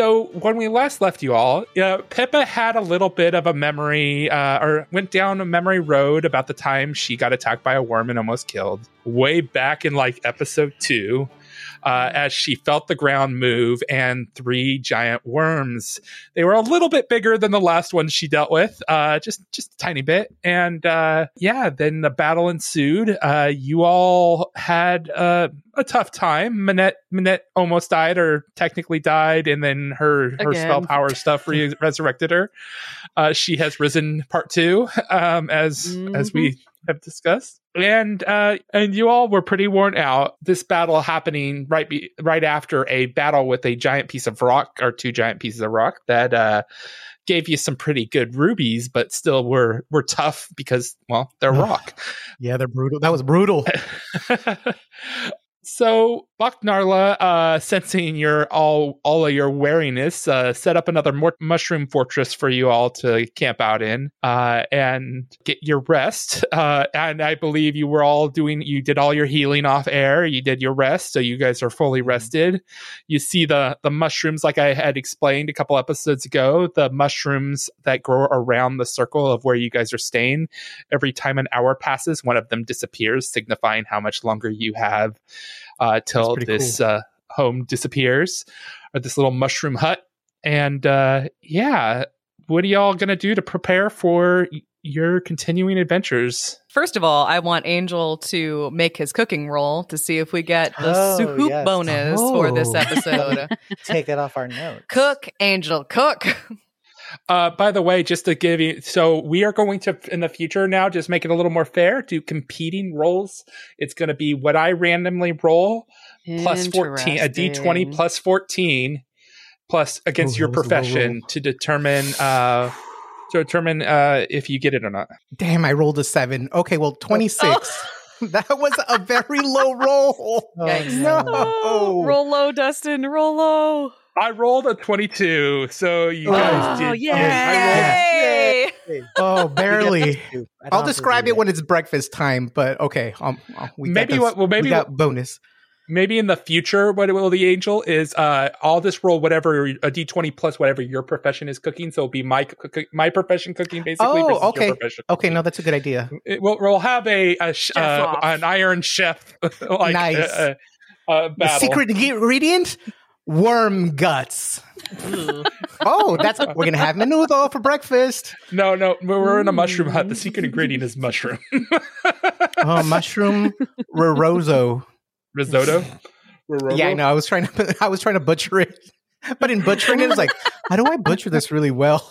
So 0.00 0.30
when 0.32 0.56
we 0.56 0.68
last 0.68 1.02
left 1.02 1.22
you 1.22 1.34
all, 1.34 1.66
uh, 1.78 1.98
Pippa 2.08 2.46
had 2.46 2.74
a 2.74 2.80
little 2.80 3.10
bit 3.10 3.34
of 3.34 3.46
a 3.46 3.52
memory, 3.52 4.30
uh, 4.30 4.58
or 4.64 4.88
went 4.92 5.10
down 5.10 5.42
a 5.42 5.44
memory 5.44 5.78
road 5.78 6.24
about 6.24 6.46
the 6.46 6.54
time 6.54 6.94
she 6.94 7.18
got 7.18 7.34
attacked 7.34 7.62
by 7.62 7.74
a 7.74 7.82
worm 7.82 8.08
and 8.08 8.18
almost 8.18 8.48
killed. 8.48 8.80
Way 9.04 9.42
back 9.42 9.84
in 9.84 9.92
like 9.92 10.18
episode 10.24 10.72
two, 10.78 11.28
uh, 11.82 12.10
as 12.12 12.32
she 12.32 12.54
felt 12.54 12.86
the 12.86 12.94
ground 12.94 13.38
move 13.38 13.82
and 13.88 14.32
three 14.34 14.78
giant 14.78 15.26
worms. 15.26 16.00
They 16.34 16.44
were 16.44 16.52
a 16.52 16.60
little 16.60 16.88
bit 16.88 17.08
bigger 17.08 17.38
than 17.38 17.50
the 17.50 17.60
last 17.60 17.92
one 17.92 18.08
she 18.08 18.28
dealt 18.28 18.50
with, 18.50 18.82
uh, 18.88 19.18
just 19.18 19.42
just 19.52 19.74
a 19.74 19.76
tiny 19.78 20.02
bit. 20.02 20.34
And 20.44 20.84
uh, 20.84 21.26
yeah, 21.36 21.70
then 21.70 22.00
the 22.00 22.10
battle 22.10 22.48
ensued. 22.48 23.16
Uh, 23.22 23.50
you 23.54 23.82
all 23.82 24.50
had 24.54 25.10
uh, 25.10 25.48
a 25.74 25.84
tough 25.84 26.10
time. 26.10 26.64
Minette 26.64 26.96
Minette 27.10 27.46
almost 27.56 27.90
died, 27.90 28.18
or 28.18 28.44
technically 28.54 28.98
died, 28.98 29.48
and 29.48 29.62
then 29.62 29.92
her 29.96 30.30
her 30.40 30.50
Again. 30.50 30.66
spell 30.66 30.82
power 30.82 31.14
stuff 31.14 31.46
re- 31.48 31.74
resurrected 31.80 32.30
her. 32.30 32.50
Uh, 33.16 33.32
she 33.32 33.56
has 33.56 33.80
risen 33.80 34.24
part 34.28 34.50
two, 34.50 34.88
um, 35.08 35.50
as 35.50 35.96
as 36.14 36.32
we 36.32 36.58
have 36.86 37.00
discussed, 37.00 37.60
and 37.74 38.22
uh, 38.24 38.58
and 38.72 38.94
you 38.94 39.08
all 39.08 39.28
were 39.28 39.42
pretty 39.42 39.68
worn 39.68 39.96
out. 39.96 40.36
This 40.42 40.62
battle 40.62 41.00
happening 41.00 41.66
right 41.68 41.88
be, 41.88 42.10
right 42.20 42.42
after 42.42 42.86
a 42.88 43.06
battle 43.06 43.46
with 43.46 43.64
a 43.66 43.76
giant 43.76 44.08
piece 44.08 44.26
of 44.26 44.42
rock 44.42 44.78
or 44.80 44.92
two 44.92 45.12
giant 45.12 45.40
pieces 45.40 45.60
of 45.60 45.70
rock 45.70 46.00
that 46.06 46.34
uh, 46.34 46.62
gave 47.26 47.48
you 47.48 47.56
some 47.56 47.76
pretty 47.76 48.06
good 48.06 48.34
rubies, 48.34 48.88
but 48.88 49.12
still 49.12 49.44
were 49.44 49.84
were 49.90 50.02
tough 50.02 50.48
because 50.56 50.96
well 51.08 51.32
they're 51.40 51.52
rock. 51.52 51.98
Yeah, 52.38 52.56
they're 52.56 52.68
brutal. 52.68 53.00
That 53.00 53.12
was 53.12 53.22
brutal. 53.22 53.66
So 55.80 56.28
Baknarla, 56.38 57.16
uh, 57.20 57.58
sensing 57.58 58.16
your 58.16 58.44
all 58.52 59.00
all 59.02 59.24
of 59.24 59.32
your 59.32 59.48
wariness, 59.48 60.28
uh, 60.28 60.52
set 60.52 60.76
up 60.76 60.88
another 60.88 61.10
mor- 61.10 61.36
mushroom 61.40 61.86
fortress 61.86 62.34
for 62.34 62.50
you 62.50 62.68
all 62.68 62.90
to 62.90 63.26
camp 63.34 63.62
out 63.62 63.80
in 63.80 64.10
uh, 64.22 64.64
and 64.70 65.24
get 65.44 65.56
your 65.62 65.80
rest. 65.80 66.44
Uh, 66.60 66.84
and 66.92 67.22
I 67.22 67.36
believe 67.36 67.76
you 67.76 67.86
were 67.86 68.02
all 68.02 68.28
doing, 68.28 68.60
you 68.60 68.82
did 68.82 68.98
all 68.98 69.14
your 69.14 69.24
healing 69.24 69.64
off 69.64 69.86
air. 69.88 70.26
You 70.26 70.42
did 70.42 70.60
your 70.60 70.74
rest, 70.74 71.12
so 71.12 71.20
you 71.20 71.38
guys 71.38 71.62
are 71.62 71.70
fully 71.70 72.02
rested. 72.02 72.60
You 73.06 73.18
see 73.18 73.46
the 73.46 73.78
the 73.82 73.90
mushrooms, 73.90 74.42
like 74.44 74.58
I 74.58 74.74
had 74.74 74.98
explained 74.98 75.48
a 75.48 75.54
couple 75.54 75.78
episodes 75.78 76.26
ago, 76.26 76.68
the 76.74 76.90
mushrooms 76.90 77.70
that 77.84 78.02
grow 78.02 78.24
around 78.24 78.76
the 78.76 78.84
circle 78.84 79.30
of 79.30 79.44
where 79.44 79.54
you 79.54 79.70
guys 79.70 79.92
are 79.94 79.98
staying. 79.98 80.48
Every 80.92 81.12
time 81.12 81.38
an 81.38 81.46
hour 81.52 81.74
passes, 81.74 82.24
one 82.24 82.36
of 82.36 82.48
them 82.48 82.64
disappears, 82.64 83.30
signifying 83.30 83.84
how 83.88 84.00
much 84.00 84.22
longer 84.24 84.50
you 84.50 84.74
have 84.74 85.16
uh, 85.80 86.00
till 86.04 86.34
pretty 86.34 86.52
this 86.52 86.80
uh, 86.80 87.00
home 87.30 87.64
disappears 87.64 88.44
or 88.94 89.00
this 89.00 89.16
little 89.16 89.30
mushroom 89.32 89.74
hut. 89.74 90.00
And 90.44 90.86
uh, 90.86 91.28
yeah, 91.42 92.04
what 92.46 92.64
are 92.64 92.68
y'all 92.68 92.94
gonna 92.94 93.16
do 93.16 93.34
to 93.34 93.42
prepare 93.42 93.90
for 93.90 94.48
your 94.82 95.20
continuing 95.20 95.76
adventures? 95.78 96.58
First 96.68 96.96
of 96.96 97.04
all, 97.04 97.26
I 97.26 97.40
want 97.40 97.66
Angel 97.66 98.16
to 98.18 98.70
make 98.70 98.96
his 98.96 99.12
cooking 99.12 99.48
roll 99.50 99.84
to 99.84 99.98
see 99.98 100.18
if 100.18 100.32
we 100.32 100.42
get 100.42 100.72
the 100.78 100.92
Oh, 100.96 101.18
soup 101.18 101.48
yes. 101.50 101.64
bonus 101.66 102.18
for 102.20 102.50
this 102.50 102.68
Oh. 102.68 102.74
episode. 102.78 103.48
Take 103.84 104.08
it 104.08 104.18
off 104.18 104.36
our 104.38 104.48
notes. 104.48 104.84
cook, 104.88 105.28
Angel, 105.40 105.84
cook. 105.84 106.26
Uh, 107.28 107.50
by 107.50 107.70
the 107.70 107.82
way, 107.82 108.02
just 108.02 108.24
to 108.26 108.34
give 108.34 108.60
you, 108.60 108.80
so 108.80 109.20
we 109.20 109.44
are 109.44 109.52
going 109.52 109.80
to 109.80 109.98
in 110.12 110.20
the 110.20 110.28
future 110.28 110.68
now 110.68 110.88
just 110.88 111.08
make 111.08 111.24
it 111.24 111.30
a 111.30 111.34
little 111.34 111.50
more 111.50 111.64
fair. 111.64 112.02
Do 112.02 112.20
competing 112.20 112.94
rolls. 112.94 113.44
It's 113.78 113.94
going 113.94 114.08
to 114.08 114.14
be 114.14 114.34
what 114.34 114.56
I 114.56 114.72
randomly 114.72 115.32
roll 115.32 115.86
plus 116.26 116.66
fourteen, 116.66 117.18
a 117.18 117.28
d 117.28 117.50
twenty 117.50 117.86
plus 117.86 118.18
fourteen, 118.18 119.02
plus 119.68 120.00
against 120.06 120.36
Ooh, 120.36 120.40
your 120.40 120.48
that 120.48 120.58
was 120.58 120.66
a 120.66 120.68
low 120.68 120.80
profession 120.80 121.22
to 121.28 121.40
determine 121.40 122.06
uh 122.18 122.70
to 123.32 123.44
determine 123.44 123.82
uh 123.82 124.26
if 124.28 124.50
you 124.50 124.58
get 124.58 124.74
it 124.74 124.84
or 124.84 124.90
not. 124.90 125.08
Damn, 125.34 125.64
I 125.64 125.72
rolled 125.72 125.98
a 125.98 126.04
seven. 126.04 126.48
Okay, 126.52 126.78
well, 126.78 126.92
26. 126.92 127.86
that 128.22 128.50
was 128.50 128.72
a 128.86 128.98
very 128.98 129.40
low 129.40 129.72
roll. 129.72 130.52
Oh, 130.58 130.66
Yikes. 130.66 131.00
no. 131.00 131.24
Oh, 131.26 132.04
roll 132.04 132.28
low, 132.28 132.52
Dustin. 132.52 133.02
Roll 133.06 133.36
low. 133.36 133.92
I 134.20 134.30
rolled 134.30 134.66
a 134.66 134.74
twenty-two, 134.74 135.68
so 135.70 136.08
you 136.08 136.30
guys 136.30 136.80
Oh, 136.80 136.92
did. 136.92 137.00
yay! 137.00 137.12
I 137.12 138.72
rolled- 138.88 139.10
Oh, 139.18 139.48
barely. 139.54 140.02
I 140.02 140.30
don't 140.32 140.48
I'll 140.72 140.82
describe 140.84 141.28
it 141.28 141.36
when 141.36 141.48
it's 141.48 141.60
breakfast 141.60 142.12
time, 142.12 142.50
but 142.52 142.80
okay. 142.80 143.14
Um, 143.20 143.38
uh, 143.56 143.68
we 143.78 143.88
got 143.90 143.94
Maybe 143.94 144.12
this- 144.14 144.20
what- 144.22 144.36
well, 144.36 144.46
maybe 144.48 144.64
we 144.66 144.70
got 144.70 144.96
bonus. 144.96 145.38
maybe 145.88 146.18
in 146.18 146.26
the 146.28 146.36
future 146.36 146.92
what 146.92 147.08
it 147.08 147.14
will 147.14 147.30
the 147.30 147.44
angel 147.46 147.82
is 147.82 148.14
uh 148.14 148.48
i'll 148.62 148.80
just 148.80 149.02
roll 149.02 149.18
whatever 149.18 149.64
a 149.66 149.90
d20 149.90 150.36
plus 150.36 150.56
whatever 150.56 150.80
your 150.80 151.02
profession 151.02 151.48
is 151.48 151.58
cooking 151.58 151.90
so 151.90 152.02
it'll 152.02 152.08
be 152.08 152.22
my 152.22 152.44
cook- 152.44 152.86
my 152.92 153.10
profession 153.10 153.52
cooking 153.54 153.82
basically 153.82 154.06
Oh, 154.22 154.50
okay. 154.50 154.66
your 154.66 154.76
profession 154.76 155.04
Okay, 155.10 155.30
no, 155.30 155.42
that's 155.42 155.58
a 155.58 155.62
good 155.62 155.74
idea. 155.74 156.08
it, 156.24 156.40
we'll, 156.40 156.58
we'll 156.60 156.78
have 156.78 157.08
a, 157.08 157.36
a 157.38 157.52
sh- 157.52 157.72
uh, 157.74 158.14
an 158.22 158.44
iron 158.44 158.82
chef 158.82 159.34
like 159.68 159.94
Nice. 159.94 160.16
uh, 160.16 160.54
uh, 161.08 161.12
uh, 161.12 161.28
The 161.30 161.34
battle. 161.34 161.58
secret 161.58 161.90
ingredient: 161.90 162.76
worm 163.30 163.94
guts. 163.94 164.60
Oh, 165.86 166.16
that's 166.20 166.40
we're 166.54 166.64
gonna 166.64 166.76
have 166.78 166.96
menudo 166.96 167.50
for 167.52 167.60
breakfast. 167.60 168.34
no 168.50 168.74
no 168.74 168.96
we're 169.02 169.40
in 169.40 169.46
a 169.48 169.52
mushroom 169.52 169.88
hut 169.88 170.08
the 170.08 170.14
secret 170.16 170.44
ingredient 170.44 170.82
is 170.82 170.96
mushroom 170.96 171.38
Oh, 172.58 172.82
mushroom 172.82 173.52
rorozo. 173.94 174.84
risotto 175.34 175.84
Yeah, 176.74 176.88
I 176.88 176.94
know. 176.94 177.08
I 177.08 177.12
was 177.12 177.26
trying 177.26 177.46
to 177.46 177.76
I 177.80 177.88
was 177.88 178.00
trying 178.00 178.14
to 178.14 178.20
butcher 178.20 178.58
it, 178.60 178.76
but 179.38 179.50
in 179.50 179.60
butchering 179.60 180.00
it, 180.00 180.08
it's 180.08 180.18
like, 180.18 180.32
how 180.68 180.74
do 180.76 180.84
I 180.84 180.96
butcher 180.96 181.30
this 181.30 181.52
really 181.52 181.70
well? 181.70 182.02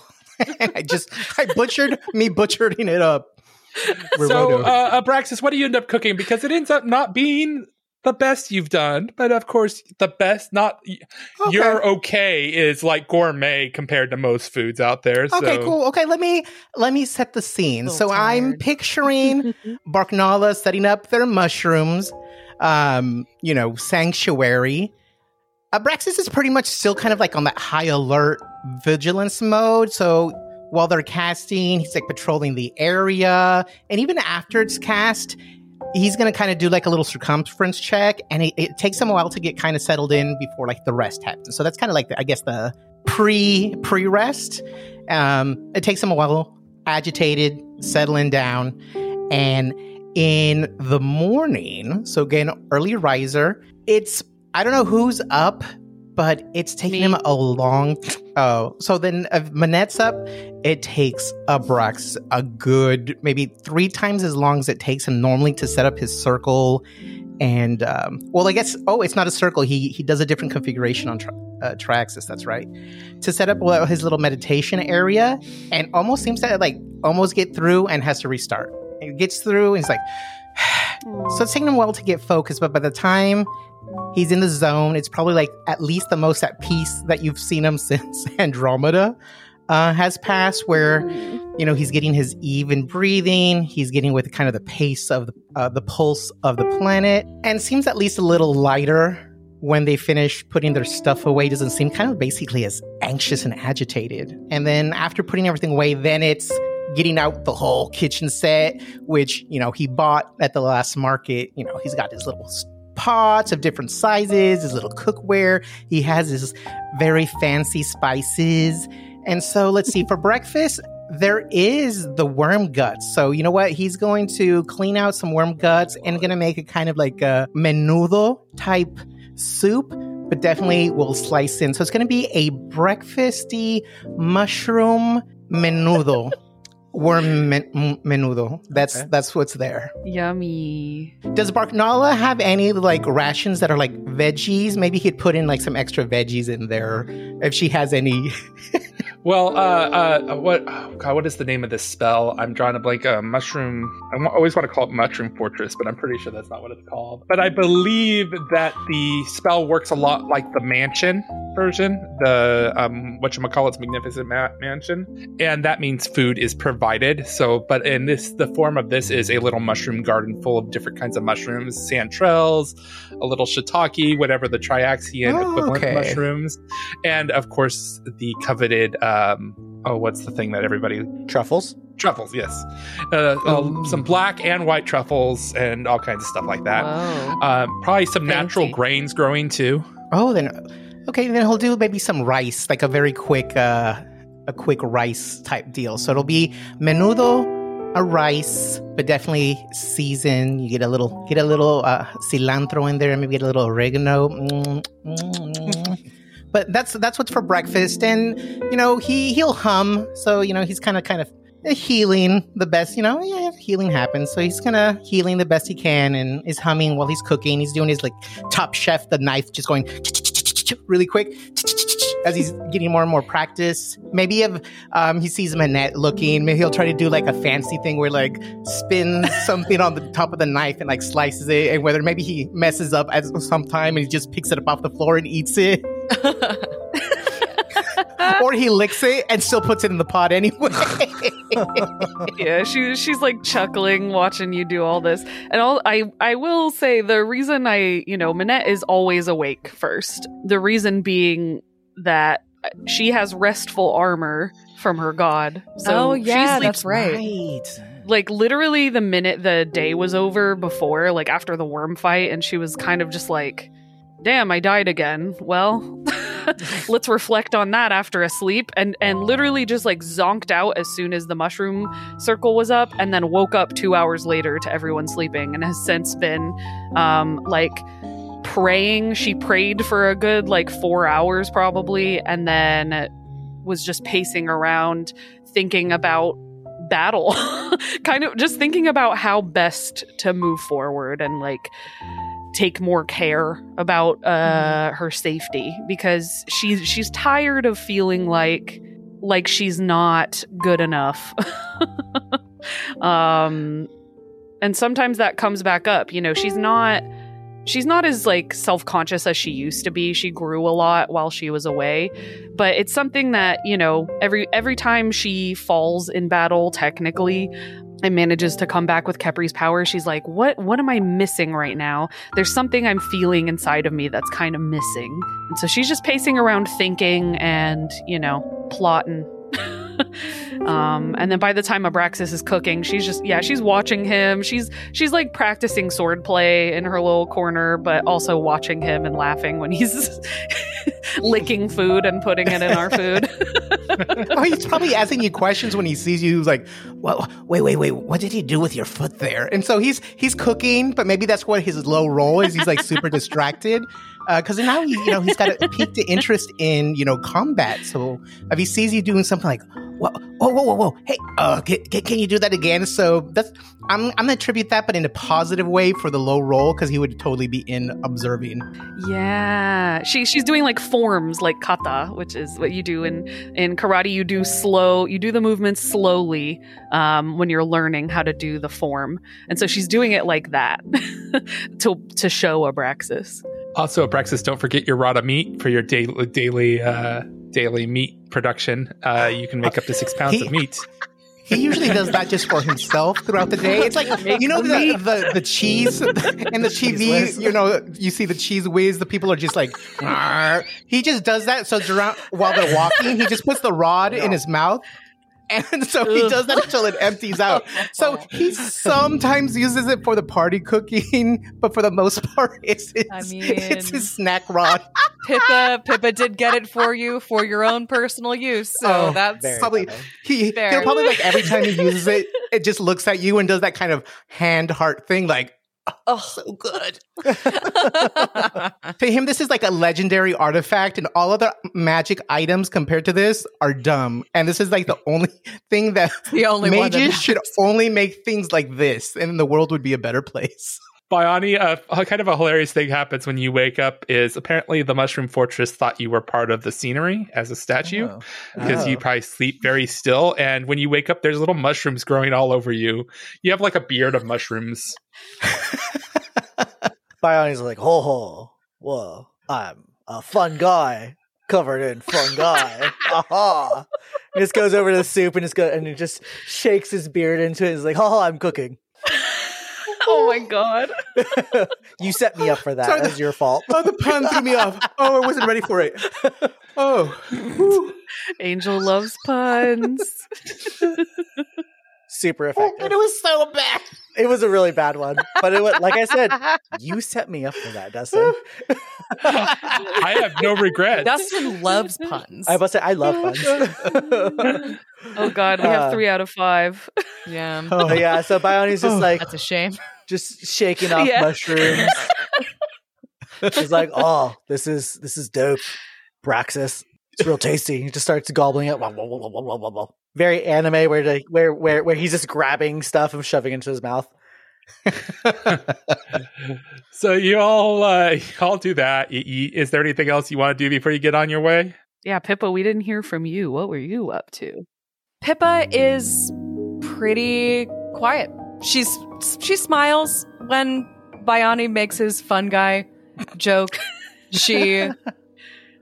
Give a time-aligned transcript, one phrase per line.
[0.59, 3.27] and I just I butchered me butchering it up.
[4.17, 7.65] so uh, abraxas what do you end up cooking because it ends up not being
[8.03, 10.79] the best you've done but of course the best not
[11.41, 11.51] Okay.
[11.51, 15.27] you're okay is like gourmet compared to most foods out there.
[15.29, 15.37] So.
[15.37, 15.85] Okay, cool.
[15.87, 16.43] Okay, let me
[16.75, 17.85] let me set the scene.
[17.85, 19.53] Little So I'm picturing
[19.87, 22.11] Barknala setting up their mushrooms,
[22.59, 24.91] um, you know, sanctuary.
[25.73, 28.41] Abraxas is pretty much still kind of like on that high alert
[28.83, 29.93] vigilance mode.
[29.93, 30.31] So
[30.71, 35.37] while they're casting, he's like patrolling the area, and even after it's cast,
[35.93, 39.09] he's gonna kind of do like a little circumference check, and it, it takes him
[39.09, 41.55] a while to get kind of settled in before like the rest happens.
[41.55, 42.73] So that's kind of like the, I guess the
[43.05, 44.61] pre pre rest.
[45.09, 48.79] Um, it takes him a while, agitated, settling down,
[49.31, 49.73] and
[50.15, 53.63] in the morning, so again, early riser.
[53.87, 55.63] It's I don't know who's up,
[56.19, 57.05] but it's taking Me.
[57.05, 57.95] him a long.
[58.35, 60.15] Oh, so then if Minette's up,
[60.65, 65.53] it takes Abrax a good maybe three times as long as it takes him normally
[65.53, 66.83] to set up his circle.
[67.39, 69.63] And um, well, I guess oh, it's not a circle.
[69.63, 71.33] He he does a different configuration on tra-
[71.63, 72.27] uh, Triaxus.
[72.27, 72.67] That's right.
[73.21, 75.39] To set up well, his little meditation area,
[75.71, 78.73] and almost seems to like almost get through and has to restart.
[78.99, 80.01] It gets through, and he's like,
[81.37, 82.59] so it's taking him a while to get focused.
[82.59, 83.45] But by the time
[84.13, 87.39] he's in the zone, it's probably like at least the most at peace that you've
[87.39, 89.15] seen him since Andromeda
[89.69, 91.09] uh, has passed, where
[91.57, 93.63] you know he's getting his even breathing.
[93.63, 97.25] He's getting with kind of the pace of the, uh, the pulse of the planet.
[97.43, 99.25] And seems at least a little lighter
[99.61, 101.49] when they finish putting their stuff away.
[101.49, 104.35] Doesn't seem kind of basically as anxious and agitated.
[104.49, 106.51] And then after putting everything away then it's
[106.95, 111.51] getting out the whole kitchen set which you know he bought at the last market.
[111.55, 112.49] You know he's got his little
[112.99, 115.63] pots of different sizes, his little cookware.
[115.89, 116.53] He has his
[116.99, 118.89] very fancy spices.
[119.25, 120.81] And so let's see, for breakfast,
[121.11, 123.15] there is the worm guts.
[123.15, 123.71] So you know what?
[123.71, 127.21] He's going to clean out some worm guts and gonna make a kind of like
[127.21, 128.99] a menudo type
[129.35, 129.89] soup,
[130.29, 131.73] but definitely will slice in.
[131.73, 133.81] So it's gonna be a breakfasty
[134.17, 136.31] mushroom menudo.
[136.93, 138.63] Worm men- menudo.
[138.69, 139.07] That's Okay.
[139.11, 139.91] that's what's there.
[140.05, 141.15] Yummy.
[141.33, 144.75] Does Barknala have any like rations that are like veggies?
[144.75, 147.05] Maybe he'd put in like some extra veggies in there
[147.41, 148.31] if she has any.
[149.25, 149.59] Well, uh,
[150.29, 150.63] uh, what?
[150.65, 152.35] Oh God, what is the name of this spell?
[152.39, 153.05] I'm drawing a blank.
[153.05, 153.91] Uh, mushroom.
[154.13, 156.71] I always want to call it Mushroom Fortress, but I'm pretty sure that's not what
[156.71, 157.25] it's called.
[157.27, 161.21] But I believe that the spell works a lot like the Mansion
[161.55, 166.53] version, the um, what you call it's Magnificent Ma- Mansion, and that means food is
[166.55, 167.25] provided.
[167.27, 170.71] So, but in this, the form of this is a little mushroom garden full of
[170.71, 172.73] different kinds of mushrooms, chanterelles,
[173.21, 175.93] a little shiitake, whatever the triaxian Oh, equivalent okay.
[175.93, 176.57] mushrooms,
[177.05, 178.95] and of course the coveted.
[179.03, 179.55] Um,
[179.85, 181.75] oh, what's the thing that everybody Truffles?
[181.97, 182.33] truffles?
[182.33, 182.63] Yes,
[183.11, 186.83] uh, uh, some black and white truffles and all kinds of stuff like that.
[186.85, 187.39] Whoa.
[187.41, 189.83] Um, probably some natural grains growing too.
[190.13, 190.49] Oh, then
[191.09, 194.01] okay, then he'll do maybe some rice, like a very quick, uh,
[194.47, 195.97] a quick rice type deal.
[195.97, 197.45] So it'll be menudo,
[197.95, 200.59] a rice, but definitely season.
[200.59, 203.65] You get a little, get a little uh, cilantro in there, maybe get a little
[203.65, 204.29] oregano.
[204.29, 206.11] Mm, mm, mm.
[206.51, 210.07] but that's that's what's for breakfast, and you know he he'll hum.
[210.13, 211.31] So you know he's kind of kind of
[211.75, 212.95] healing the best.
[212.95, 214.31] You know, yeah, healing happens.
[214.31, 217.59] So he's kind of healing the best he can, and is humming while he's cooking.
[217.59, 218.13] He's doing his like
[218.51, 219.87] top chef, the knife just going
[220.87, 221.35] really quick
[222.25, 223.97] as he's getting more and more practice.
[224.11, 224.61] Maybe if
[224.93, 228.09] um, he sees Minette looking, maybe he'll try to do like a fancy thing where
[228.09, 232.01] like spins something on the top of the knife and like slices it, and whether
[232.01, 234.89] maybe he messes up at some time and he just picks it up off the
[234.89, 235.83] floor and eats it,
[238.43, 240.69] or he licks it and still puts it in the pot anyway.
[242.37, 245.23] yeah, she she's like chuckling watching you do all this.
[245.51, 249.67] And all I I will say the reason I, you know, Minette is always awake
[249.69, 250.27] first.
[250.45, 251.61] The reason being
[252.03, 252.43] that
[252.87, 255.63] she has restful armor from her god.
[255.77, 257.81] So Oh, yeah, she that's sleeps right.
[258.05, 262.43] like literally the minute the day was over before, like after the worm fight, and
[262.43, 263.69] she was kind of just like,
[264.23, 265.35] damn, I died again.
[265.39, 266.03] Well,
[266.89, 270.87] let's reflect on that after a sleep and and literally just like zonked out as
[270.87, 271.87] soon as the mushroom
[272.19, 275.77] circle was up and then woke up two hours later to everyone sleeping and has
[275.85, 276.53] since been
[276.95, 277.77] um like
[278.43, 279.13] praying.
[279.13, 283.09] She prayed for a good like four hours probably and then
[283.63, 285.13] was just pacing around
[285.53, 286.35] thinking about
[286.89, 287.33] battle.
[288.03, 291.69] Kind of just thinking about how best to move forward and like
[292.53, 298.81] take more care about uh her safety because she's she's tired of feeling like
[299.21, 301.33] like she's not good enough.
[303.01, 303.87] Um
[304.61, 307.01] and sometimes that comes back up you know she's not
[307.65, 310.11] she's not as like self-conscious as she used to be.
[310.11, 312.09] She grew a lot while she was away
[312.55, 317.49] but it's something that you know every every time she falls in battle technically
[318.03, 319.85] and manages to come back with Kepri's power.
[319.85, 322.09] She's like what what am i missing right now?
[322.35, 325.19] There's something i'm feeling inside of me that's kind of missing.
[325.49, 328.41] And so she's just pacing around thinking and you know
[328.71, 329.25] plotting.
[330.65, 334.43] Um and then by the time abraxas is cooking she's just yeah she's watching him.
[334.43, 339.59] She's she's like practicing swordplay in her little corner but also watching him and laughing
[339.59, 339.93] when he's
[341.19, 343.29] licking food and putting it in our food
[344.31, 346.37] oh, he's probably asking you questions when he sees you.
[346.37, 347.91] He's like, "Well, wait, wait, wait.
[347.91, 351.25] What did he do with your foot there?" And so he's he's cooking, but maybe
[351.25, 352.53] that's what his low roll is.
[352.53, 353.83] He's like super distracted
[354.37, 357.85] because now he, you know he's got a peaked interest in you know combat.
[357.85, 358.21] So
[358.51, 362.01] if he sees you doing something like, "Whoa, whoa, whoa, whoa, hey, uh, can, can,
[362.01, 363.51] can you do that again?" So that's
[363.89, 366.89] I'm I'm gonna attribute that, but in a positive way for the low roll because
[366.89, 368.61] he would totally be in observing.
[369.07, 373.75] yeah she she's doing like forms like kata which is what you do in in
[373.75, 378.33] karate you do slow you do the movements slowly um, when you're learning how to
[378.33, 379.19] do the form
[379.49, 380.81] and so she's doing it like that
[381.79, 383.43] to to show abraxas
[383.75, 387.21] Also, Abraxas, don't forget your rata meat for your daily daily uh,
[387.51, 388.91] daily meat production.
[389.03, 390.79] Uh, you can make up to six pounds He- of meat.
[391.49, 393.79] He usually does that just for himself throughout the day.
[393.79, 394.05] It's like
[394.39, 397.09] you know the the, the cheese and the TV.
[397.09, 397.39] whiz.
[397.39, 398.99] You know, you see the cheese whiz.
[398.99, 401.65] The people are just like, "Arr." he just does that.
[401.65, 404.81] So around while they're walking, he just puts the rod in his mouth.
[405.49, 407.65] And so he does that until it empties out.
[407.93, 408.25] So oh.
[408.29, 413.09] he sometimes uses it for the party cooking, but for the most part, it's it's,
[413.11, 414.81] I it's his snack rod.
[415.25, 418.73] Pippa, Pippa did get it for you for your own personal use.
[418.79, 419.99] So Oh, that's Probably funny.
[420.23, 420.71] he Fair.
[420.71, 423.61] he'll probably like every time he uses it, it just looks at you and does
[423.61, 425.53] that kind of hand heart thing, like
[426.07, 426.17] oh.
[426.17, 426.99] so good.
[428.99, 433.13] To him, this is like a legendary artifact, and all other magic items compared to
[433.13, 434.23] this are dumb.
[434.33, 435.29] And this is like the only
[435.69, 439.45] thing that the only one that mages should only make things like this, and the
[439.45, 440.79] world would be a better place.
[441.11, 444.83] Biani, uh, a kind of a hilarious thing happens when you wake up is apparently
[444.83, 448.19] the Mushroom Fortress thought you were part of the scenery as a statue Oh.
[448.55, 448.99] because you Oh.
[448.99, 450.35] probably sleep very still.
[450.37, 453.05] And when you wake up, there's little mushrooms growing all over you.
[453.41, 454.93] You have like a beard of mushrooms.
[457.23, 461.15] Bioni's like, ho ho, whoa, I'm a fun guy
[461.47, 462.35] covered in fungi.
[462.35, 462.91] guy.
[463.11, 463.85] Aha.
[464.35, 467.09] He just goes over to the soup and just go and he just shakes his
[467.09, 467.71] beard into it.
[467.71, 468.77] He's like, oh, I'm cooking.
[470.11, 470.91] oh my god.
[471.99, 472.85] you set me up for that.
[472.85, 473.63] Sorry, That was your fault.
[473.73, 474.77] Oh, the pun threw me off.
[474.97, 475.93] Oh, I wasn't ready for it.
[476.77, 477.93] Oh, Whew.
[478.39, 480.01] Angel loves puns.
[482.07, 482.91] Super Oh, effective.
[482.91, 483.81] it was so bad.
[484.19, 486.31] It was a really bad one, but it was like I said,
[486.79, 488.33] you set me up for that, Dustin.
[489.23, 491.05] I have no regrets.
[491.05, 492.45] Dustin loves puns.
[492.49, 494.77] I must say, I love puns.
[495.15, 496.89] Oh god, we have Uh, three out of five.
[497.25, 497.87] yeah, Oh.
[497.87, 498.99] But yeah, so Bioni's just Oh.
[498.99, 499.71] like that's a shame.
[500.07, 501.21] just shaking off Yeah.
[501.21, 501.89] mushrooms.
[503.53, 505.59] She's like, "Oh, this is this is dope,
[506.25, 506.83] Braxis.
[507.13, 508.77] It's real tasty." He just starts gobbling it.
[508.77, 513.25] Wah, wah, wah, Very anime, where the, where where where he's just grabbing stuff and
[513.25, 514.07] shoving into his mouth.
[516.91, 519.11] so you all, uh, you all do that.
[519.11, 519.53] You eat.
[519.53, 521.75] Is there anything else you want to do before you get on your way?
[522.03, 523.51] Yeah, Pippa, we didn't hear from you.
[523.51, 524.63] What were you up to?
[525.21, 526.31] Pippa is
[526.81, 528.31] pretty quiet.
[528.61, 528.89] She's
[529.39, 530.87] she smiles when
[531.25, 532.87] Biani makes his fun guy
[533.37, 533.77] joke.
[534.31, 534.89] She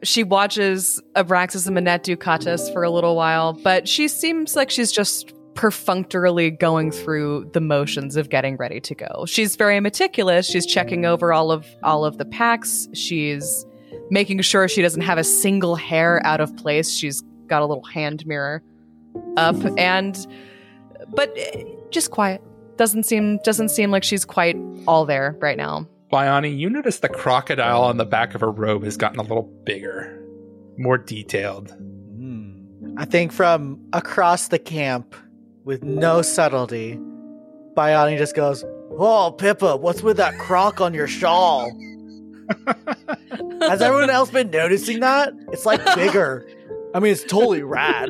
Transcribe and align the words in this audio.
she 0.03 0.23
watches 0.23 1.01
Abraxas 1.15 1.65
and 1.65 1.75
Minette 1.75 2.03
do 2.03 2.15
katas 2.15 2.71
for 2.71 2.83
a 2.83 2.89
little 2.89 3.15
while, 3.15 3.53
but 3.53 3.87
she 3.87 4.07
seems 4.07 4.55
like 4.55 4.69
she's 4.69 4.91
just 4.91 5.33
perfunctorily 5.55 6.51
going 6.51 6.91
through 6.91 7.49
the 7.53 7.59
motions 7.59 8.15
of 8.15 8.29
getting 8.29 8.57
ready 8.57 8.79
to 8.79 8.93
go. 8.93 9.25
She's 9.25 9.55
very 9.55 9.79
meticulous. 9.79 10.47
She's 10.47 10.65
checking 10.65 11.05
over 11.05 11.33
all 11.33 11.51
of 11.51 11.65
all 11.83 12.05
of 12.05 12.17
the 12.19 12.25
packs. 12.25 12.87
She's 12.93 13.65
making 14.11 14.39
sure 14.41 14.67
she 14.67 14.81
doesn't 14.81 15.01
have 15.01 15.17
a 15.17 15.23
single 15.23 15.75
hair 15.75 16.23
out 16.25 16.39
of 16.39 16.55
place. 16.57 16.93
She's 16.93 17.23
got 17.47 17.61
a 17.61 17.65
little 17.65 17.83
hand 17.83 18.25
mirror 18.27 18.61
up 19.35 19.55
and 19.77 20.27
but 21.09 21.33
eh, 21.35 21.63
just 21.89 22.11
quiet. 22.11 22.41
Doesn't 22.77 23.03
seem 23.03 23.39
doesn't 23.43 23.69
seem 23.69 23.89
like 23.89 24.03
she's 24.03 24.25
quite 24.25 24.57
all 24.87 25.05
there 25.05 25.35
right 25.39 25.57
now. 25.57 25.87
Biani, 26.11 26.57
you 26.57 26.69
notice 26.69 26.99
the 26.99 27.09
crocodile 27.09 27.83
on 27.83 27.97
the 27.97 28.05
back 28.05 28.33
of 28.33 28.41
her 28.41 28.51
robe 28.51 28.83
has 28.83 28.95
gotten 28.95 29.19
a 29.19 29.23
little 29.23 29.51
bigger, 29.65 30.23
more 30.77 30.97
detailed. 30.97 31.71
Hmm. 31.71 32.95
I 32.97 33.05
think 33.05 33.31
from 33.31 33.79
across 33.93 34.47
the 34.47 34.59
camp, 34.59 35.15
with 35.65 35.83
no 35.83 36.21
subtlety, 36.21 36.97
Bioni 37.75 38.17
just 38.17 38.35
goes, 38.35 38.63
"Oh, 38.97 39.35
Pippa, 39.37 39.75
what's 39.75 40.01
with 40.01 40.15
that 40.15 40.37
croc 40.39 40.79
on 40.79 40.93
your 40.93 41.07
shawl?" 41.07 41.69
Has 43.61 43.81
everyone 43.81 44.09
else 44.09 44.31
been 44.31 44.49
noticing 44.49 45.01
that? 45.01 45.33
It's 45.51 45.65
like 45.65 45.83
bigger. 45.95 46.47
I 46.93 47.01
mean, 47.01 47.11
it's 47.11 47.25
totally 47.25 47.63
rad. 47.63 48.09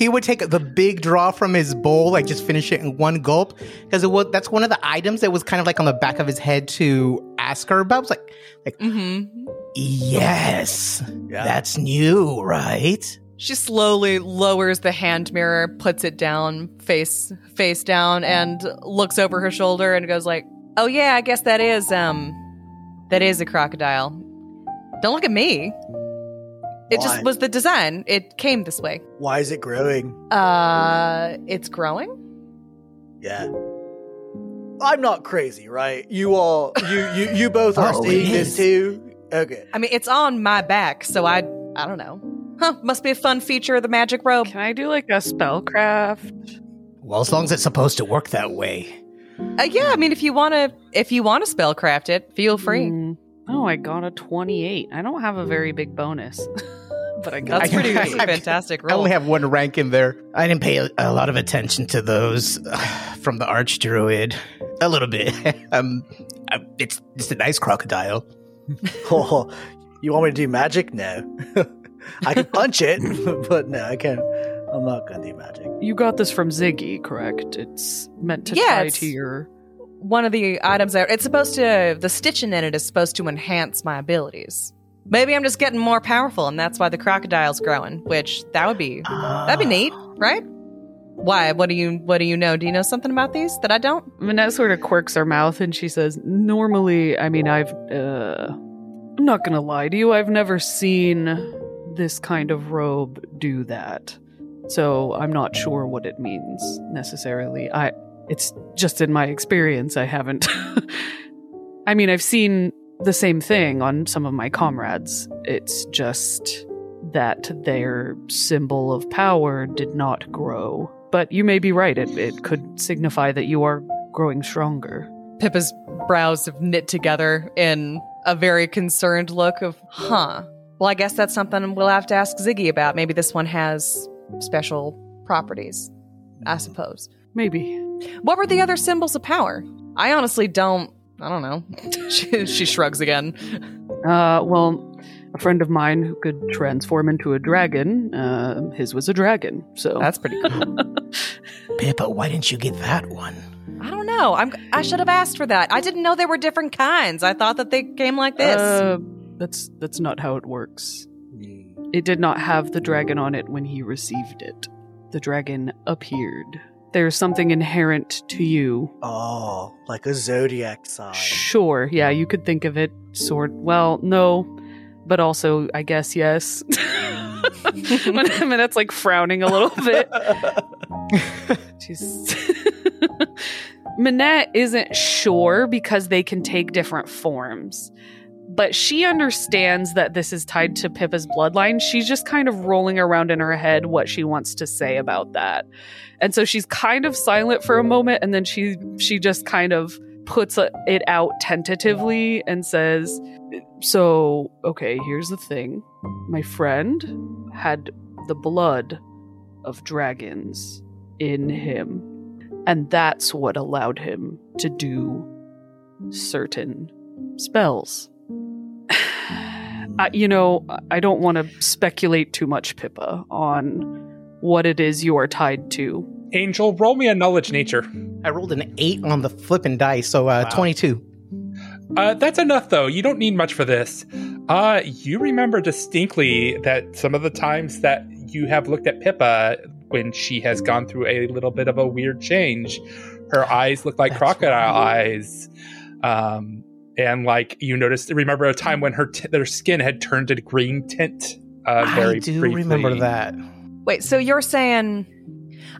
He 0.00 0.08
would 0.08 0.22
take 0.24 0.48
the 0.48 0.58
big 0.58 1.02
draw 1.02 1.30
from 1.30 1.52
his 1.52 1.74
bowl, 1.74 2.10
like 2.10 2.24
just 2.26 2.42
finish 2.46 2.72
it 2.72 2.80
in 2.80 2.96
one 2.96 3.20
gulp, 3.20 3.58
because 3.84 4.02
it 4.02 4.10
was 4.10 4.26
that's 4.32 4.50
one 4.50 4.64
of 4.64 4.70
the 4.70 4.78
items 4.82 5.20
that 5.20 5.30
was 5.30 5.42
kind 5.42 5.60
of 5.60 5.66
like 5.66 5.78
on 5.78 5.84
the 5.84 5.92
back 5.92 6.18
of 6.18 6.26
his 6.26 6.38
head 6.38 6.66
to 6.68 7.34
ask 7.38 7.68
her 7.68 7.80
about. 7.80 7.96
I 7.96 8.00
was 8.00 8.10
like, 8.10 8.32
Mm-hmm. 8.80 9.46
yes, 9.74 11.02
Yeah. 11.28 11.44
that's 11.44 11.76
new, 11.78 12.40
right? 12.40 13.18
She 13.36 13.54
slowly 13.54 14.18
lowers 14.18 14.80
the 14.80 14.92
hand 14.92 15.32
mirror, 15.32 15.68
puts 15.78 16.02
it 16.04 16.16
down, 16.16 16.68
face 16.78 17.32
face 17.54 17.82
down, 17.84 18.22
and 18.24 18.60
looks 18.82 19.18
over 19.18 19.40
her 19.40 19.50
shoulder 19.50 19.94
and 19.94 20.06
goes 20.06 20.26
like, 20.26 20.44
"Oh 20.76 20.86
yeah, 20.86 21.14
I 21.14 21.20
guess 21.22 21.42
that 21.42 21.60
is 21.60 21.90
um, 21.92 22.32
that 23.10 23.22
is 23.22 23.40
a 23.40 23.46
crocodile. 23.46 24.10
Don't 25.02 25.14
look 25.14 25.24
at 25.24 25.30
me. 25.30 25.72
It 26.90 26.98
Why? 26.98 27.04
just 27.04 27.24
was 27.24 27.38
the 27.38 27.48
design. 27.48 28.04
It 28.06 28.36
came 28.38 28.64
this 28.64 28.80
way. 28.80 29.00
Why 29.18 29.38
is 29.38 29.50
it 29.52 29.60
growing? 29.60 30.12
Uh, 30.32 31.36
it's 31.46 31.68
growing. 31.68 32.16
Yeah. 33.20 33.48
I'm 34.82 35.00
not 35.00 35.24
crazy, 35.24 35.68
right? 35.68 36.10
You 36.10 36.34
all, 36.34 36.72
you 36.90 37.06
you 37.12 37.30
you 37.32 37.50
both 37.50 37.76
are 37.78 37.92
Oh, 37.94 38.02
seeing 38.02 38.26
it 38.26 38.32
this 38.32 38.48
is. 38.48 38.56
too. 38.56 39.14
Okay. 39.32 39.66
I 39.74 39.78
mean, 39.78 39.90
it's 39.92 40.08
on 40.08 40.42
my 40.42 40.62
back, 40.62 41.04
so 41.04 41.26
I 41.26 41.38
I 41.76 41.86
don't 41.86 41.98
know. 41.98 42.20
Huh? 42.58 42.74
Must 42.82 43.02
be 43.02 43.10
a 43.10 43.14
fun 43.14 43.40
feature 43.40 43.76
of 43.76 43.82
the 43.82 43.88
magic 43.88 44.22
robe. 44.24 44.46
Can 44.46 44.60
I 44.60 44.72
do 44.72 44.88
like 44.88 45.04
a 45.10 45.18
spellcraft? 45.18 46.60
Well, 47.02 47.20
as 47.20 47.30
long 47.32 47.44
as 47.44 47.52
it's 47.52 47.62
supposed 47.62 47.98
to 47.98 48.04
work 48.04 48.30
that 48.30 48.50
way. 48.52 48.94
Uh, 49.58 49.62
yeah, 49.62 49.90
I 49.92 49.96
mean, 49.96 50.12
if 50.12 50.22
you 50.22 50.32
want 50.32 50.52
to, 50.54 50.72
if 50.92 51.12
you 51.12 51.22
want 51.22 51.44
to 51.46 51.54
spellcraft 51.54 52.08
it, 52.10 52.32
feel 52.34 52.58
free. 52.58 52.90
Mm, 52.90 53.16
oh, 53.48 53.66
I 53.66 53.76
got 53.76 54.04
a 54.04 54.10
28. 54.10 54.88
I 54.92 55.02
don't 55.02 55.20
have 55.22 55.36
a 55.36 55.44
very 55.46 55.72
big 55.72 55.94
bonus. 55.96 56.46
but 57.22 57.34
I 57.34 57.40
got 57.40 57.60
That's 57.62 57.72
pretty 57.74 57.90
I- 57.96 58.04
that's 58.04 58.14
a 58.14 58.22
I- 58.22 58.26
fantastic 58.26 58.80
I 58.90 58.94
only 58.94 59.10
have 59.10 59.26
one 59.26 59.44
rank 59.48 59.78
in 59.78 59.90
there. 59.90 60.16
I 60.34 60.46
didn't 60.48 60.62
pay 60.62 60.78
a, 60.78 60.88
a 60.98 61.12
lot 61.12 61.28
of 61.28 61.36
attention 61.36 61.86
to 61.88 62.02
those 62.02 62.58
uh, 62.66 62.76
from 63.20 63.38
the 63.38 63.46
archdruid. 63.46 64.34
A 64.82 64.88
little 64.88 65.08
bit. 65.08 65.34
um, 65.72 66.04
uh, 66.50 66.58
it's 66.78 67.00
it's 67.16 67.30
a 67.30 67.34
nice 67.36 67.58
crocodile. 67.58 68.26
Oh, 69.10 69.50
you 70.00 70.12
want 70.12 70.24
me 70.26 70.30
to 70.30 70.34
do 70.34 70.46
magic? 70.48 70.94
No. 70.94 71.22
I 72.24 72.34
can 72.34 72.44
punch 72.46 72.80
it, 72.82 73.00
but 73.48 73.68
no, 73.68 73.82
I 73.84 73.96
can't. 73.96 74.20
I'm 74.72 74.84
not 74.84 75.08
gonna 75.08 75.24
do 75.26 75.34
magic. 75.36 75.66
You 75.80 75.94
got 75.96 76.16
this 76.16 76.30
from 76.30 76.50
Ziggy, 76.50 77.02
correct? 77.02 77.56
It's 77.56 78.08
meant 78.22 78.46
to 78.46 78.54
Yeah, 78.54 78.84
tie 78.84 78.88
to 78.90 79.06
your. 79.06 79.48
One 79.98 80.24
of 80.24 80.30
the 80.32 80.60
items 80.62 80.92
there, 80.94 81.06
it's 81.06 81.24
supposed 81.24 81.56
to, 81.56 81.96
the 81.98 82.08
stitching 82.08 82.52
in 82.54 82.62
it 82.64 82.74
is 82.74 82.86
supposed 82.86 83.16
to 83.16 83.26
enhance 83.28 83.84
my 83.84 83.98
abilities. 83.98 84.72
Maybe 85.10 85.34
I'm 85.34 85.42
just 85.42 85.58
getting 85.58 85.78
more 85.78 86.00
powerful, 86.00 86.46
and 86.46 86.58
that's 86.58 86.78
why 86.78 86.88
the 86.88 86.96
crocodile's 86.96 87.60
growing. 87.60 87.98
Which 88.04 88.44
that 88.52 88.66
would 88.66 88.78
be 88.78 89.02
that'd 89.02 89.58
be 89.58 89.66
neat, 89.66 89.92
right? 90.16 90.42
Why? 90.44 91.52
What 91.52 91.68
do 91.68 91.74
you 91.74 91.98
What 91.98 92.18
do 92.18 92.24
you 92.24 92.36
know? 92.36 92.56
Do 92.56 92.64
you 92.64 92.72
know 92.72 92.82
something 92.82 93.10
about 93.10 93.32
these 93.32 93.58
that 93.60 93.72
I 93.72 93.78
don't? 93.78 94.20
Minette 94.20 94.52
sort 94.52 94.70
of 94.70 94.80
quirks 94.80 95.14
her 95.14 95.26
mouth 95.26 95.60
and 95.60 95.74
she 95.74 95.88
says, 95.88 96.18
Normally, 96.24 97.18
I 97.18 97.28
mean, 97.28 97.48
I've. 97.48 97.72
Uh, 97.90 98.48
I'm 98.50 99.24
not 99.24 99.44
gonna 99.44 99.60
lie 99.60 99.88
to 99.88 99.96
you, 99.96 100.12
I've 100.12 100.30
never 100.30 100.58
seen 100.58 101.24
this 101.94 102.18
kind 102.18 102.50
of 102.50 102.70
robe 102.70 103.22
do 103.38 103.64
that. 103.64 104.16
So 104.68 105.12
I'm 105.14 105.32
not 105.32 105.56
sure 105.56 105.86
what 105.86 106.06
it 106.06 106.18
means 106.18 106.62
necessarily. 106.92 107.70
I. 107.70 107.92
It's 108.28 108.52
just 108.76 109.00
in 109.00 109.12
my 109.12 109.26
experience, 109.26 109.96
I 109.96 110.04
haven't. 110.04 110.46
I 111.86 111.94
mean, 111.94 112.08
I've 112.08 112.22
seen 112.22 112.72
the 113.02 113.12
same 113.12 113.40
thing 113.40 113.82
on 113.82 114.06
some 114.06 114.26
of 114.26 114.34
my 114.34 114.50
comrades. 114.50 115.28
It's 115.44 115.84
just 115.86 116.66
that 117.12 117.50
their 117.64 118.16
symbol 118.28 118.92
of 118.92 119.08
power 119.10 119.66
did 119.66 119.94
not 119.94 120.30
grow. 120.30 120.90
But 121.10 121.32
you 121.32 121.42
may 121.42 121.58
be 121.58 121.72
right. 121.72 121.98
It, 121.98 122.10
it 122.16 122.44
could 122.44 122.80
signify 122.80 123.32
that 123.32 123.46
you 123.46 123.62
are 123.64 123.82
growing 124.12 124.42
stronger. 124.42 125.10
Pippa's 125.40 125.72
brows 126.06 126.46
have 126.46 126.60
knit 126.60 126.86
together 126.86 127.50
in 127.56 128.00
a 128.26 128.36
very 128.36 128.68
concerned 128.68 129.30
look 129.30 129.62
of, 129.62 129.80
huh. 129.88 130.44
Well, 130.78 130.88
I 130.88 130.94
guess 130.94 131.14
that's 131.14 131.34
something 131.34 131.74
we'll 131.74 131.88
have 131.88 132.06
to 132.06 132.14
ask 132.14 132.36
Ziggy 132.38 132.68
about. 132.68 132.96
Maybe 132.96 133.12
this 133.12 133.34
one 133.34 133.46
has 133.46 134.08
special 134.38 134.92
properties, 135.26 135.90
I 136.46 136.58
suppose. 136.58 137.08
Maybe. 137.34 137.76
What 138.22 138.38
were 138.38 138.46
the 138.46 138.60
other 138.60 138.76
symbols 138.76 139.14
of 139.14 139.22
power? 139.22 139.64
I 139.96 140.12
honestly 140.12 140.48
don't. 140.48 140.90
I 141.20 141.28
don't 141.28 141.42
know. 141.42 141.64
she, 142.10 142.46
she 142.46 142.64
shrugs 142.64 143.00
again. 143.00 143.34
Uh, 144.04 144.42
well, 144.42 144.98
a 145.34 145.38
friend 145.38 145.62
of 145.62 145.70
mine 145.70 146.02
who 146.02 146.14
could 146.22 146.50
transform 146.50 147.08
into 147.08 147.34
a 147.34 147.38
dragon, 147.38 148.14
uh, 148.14 148.70
his 148.70 148.94
was 148.94 149.08
a 149.08 149.14
dragon. 149.14 149.64
So 149.74 149.98
That's 150.00 150.18
pretty 150.18 150.40
cool. 150.48 150.96
Pippa, 151.78 152.08
why 152.08 152.28
didn't 152.28 152.50
you 152.50 152.58
get 152.58 152.76
that 152.78 153.06
one? 153.06 153.36
I 153.80 153.90
don't 153.90 154.06
know. 154.06 154.34
I'm. 154.34 154.52
I 154.72 154.82
should 154.82 154.98
have 154.98 155.08
asked 155.08 155.36
for 155.36 155.46
that. 155.46 155.72
I 155.72 155.80
didn't 155.80 156.02
know 156.02 156.14
there 156.14 156.28
were 156.28 156.36
different 156.36 156.76
kinds. 156.76 157.22
I 157.22 157.34
thought 157.34 157.56
that 157.58 157.70
they 157.70 157.82
came 157.82 158.16
like 158.16 158.36
this. 158.36 158.56
Uh, 158.56 158.98
that's 159.36 159.70
that's 159.78 160.00
not 160.00 160.20
how 160.20 160.36
it 160.36 160.44
works. 160.44 161.06
It 161.92 162.04
did 162.04 162.20
not 162.20 162.38
have 162.38 162.72
the 162.72 162.80
dragon 162.80 163.18
on 163.18 163.34
it 163.34 163.48
when 163.48 163.64
he 163.64 163.82
received 163.82 164.42
it. 164.42 164.68
The 165.12 165.20
dragon 165.20 165.72
appeared. 165.86 166.60
There's 166.92 167.14
something 167.16 167.50
inherent 167.50 168.22
to 168.30 168.42
you. 168.42 168.90
Oh, 169.02 169.74
like 169.86 170.06
a 170.06 170.14
zodiac 170.14 170.86
sign. 170.86 171.14
Sure, 171.14 171.88
yeah, 171.92 172.10
you 172.10 172.26
could 172.26 172.44
think 172.44 172.64
of 172.64 172.76
it 172.76 172.90
sort. 173.12 173.52
Well, 173.52 174.00
no, 174.02 174.44
but 175.06 175.20
also, 175.20 175.68
I 175.72 175.82
guess 175.82 176.16
yes. 176.16 176.62
Minette's 178.06 178.76
like 178.76 178.90
frowning 178.92 179.42
a 179.42 179.46
little 179.46 179.70
bit. 179.84 180.10
She's. 181.80 182.36
Minette 183.98 184.50
isn't 184.54 184.94
sure 184.96 185.66
because 185.66 186.08
they 186.08 186.22
can 186.22 186.42
take 186.42 186.72
different 186.72 187.08
forms. 187.08 187.90
But 188.52 188.74
she 188.74 189.04
understands 189.04 189.94
that 189.94 190.14
this 190.14 190.32
is 190.32 190.44
tied 190.44 190.76
to 190.76 190.90
Pippa's 190.90 191.26
bloodline. 191.26 191.80
She's 191.80 192.06
just 192.06 192.26
kind 192.26 192.48
of 192.48 192.64
rolling 192.64 192.98
around 192.98 193.30
in 193.30 193.40
her 193.40 193.56
head 193.56 193.86
what 193.86 194.08
she 194.08 194.24
wants 194.24 194.54
to 194.56 194.66
say 194.66 194.96
about 194.96 195.32
that. 195.32 195.66
And 196.20 196.34
so 196.34 196.44
she's 196.44 196.66
kind 196.66 197.04
of 197.04 197.16
silent 197.16 197.62
for 197.62 197.78
a 197.78 197.84
moment 197.84 198.20
and 198.22 198.34
then 198.34 198.44
she 198.44 198.76
she 198.98 199.18
just 199.18 199.46
kind 199.46 199.72
of 199.72 199.98
puts 200.26 200.58
it 200.58 201.02
out 201.06 201.32
tentatively 201.40 202.42
and 202.46 202.66
says, 202.66 203.20
"So, 203.80 204.50
okay, 204.64 204.98
here's 204.98 205.28
the 205.28 205.36
thing. 205.36 205.82
My 206.28 206.42
friend 206.42 207.50
had 207.54 207.90
the 208.26 208.34
blood 208.34 208.98
of 209.64 209.84
dragons 209.84 210.82
in 211.18 211.48
him. 211.48 212.06
And 212.66 212.90
that's 212.90 213.32
what 213.32 213.56
allowed 213.56 213.98
him 213.98 214.38
to 214.58 214.68
do 214.68 215.26
certain 216.10 216.90
spells. 217.36 218.08
Uh, 219.98 220.08
you 220.12 220.28
know, 220.28 220.64
I 220.90 221.00
don't 221.00 221.20
want 221.20 221.36
to 221.36 221.62
speculate 221.62 222.32
too 222.32 222.46
much, 222.46 222.76
Pippa, 222.76 223.24
on 223.30 223.80
what 224.40 224.66
it 224.66 224.80
is 224.80 225.04
you 225.04 225.16
are 225.16 225.26
tied 225.28 225.70
to. 225.72 226.06
Angel, 226.32 226.74
roll 226.74 226.94
me 226.94 227.08
a 227.08 227.14
knowledge 227.14 227.50
nature. 227.52 227.84
I 228.24 228.30
rolled 228.30 228.52
an 228.52 228.72
eight 228.78 229.02
on 229.04 229.22
the 229.22 229.30
flipping 229.30 229.76
dice, 229.76 230.08
so 230.08 230.28
uh, 230.28 230.44
Wow. 230.44 230.56
22. 230.56 231.06
Uh, 231.96 232.14
that's 232.14 232.38
enough, 232.38 232.68
though. 232.68 232.86
You 232.86 233.02
don't 233.02 233.18
need 233.18 233.34
much 233.34 233.52
for 233.52 233.64
this. 233.64 234.06
Uh, 234.48 234.80
you 234.84 235.18
remember 235.18 235.60
distinctly 235.60 236.56
that 236.58 236.96
some 236.96 237.14
of 237.14 237.22
the 237.22 237.30
times 237.30 237.80
that 237.80 238.04
you 238.28 238.46
have 238.46 238.68
looked 238.68 238.86
at 238.86 239.00
Pippa 239.00 239.56
when 239.88 240.12
she 240.12 240.40
has 240.40 240.60
gone 240.60 240.86
through 240.86 241.06
a 241.08 241.26
little 241.28 241.50
bit 241.50 241.66
of 241.66 241.78
a 241.78 241.86
weird 241.86 242.20
change, 242.20 242.80
her 243.30 243.44
eyes 243.50 243.84
look 243.84 243.98
like 243.98 244.12
That's 244.12 244.18
crocodile 244.20 244.72
right. 244.72 244.98
eyes. 244.98 245.48
Um, 246.04 246.62
and 247.06 247.24
like 247.24 247.56
you 247.60 247.76
noticed, 247.76 248.10
remember 248.10 248.44
a 248.44 248.54
time 248.54 248.80
when 248.80 248.92
her 248.92 249.06
t- 249.06 249.28
their 249.28 249.46
skin 249.46 249.80
had 249.80 250.00
turned 250.00 250.28
to 250.28 250.34
green 250.36 250.86
tint. 250.86 251.38
Uh, 251.66 251.84
very 251.94 252.16
I 252.16 252.18
do 252.20 252.40
briefly. 252.40 252.62
remember 252.62 252.94
that. 252.96 253.34
Wait, 253.84 254.02
so 254.02 254.18
you're 254.18 254.42
saying? 254.42 255.06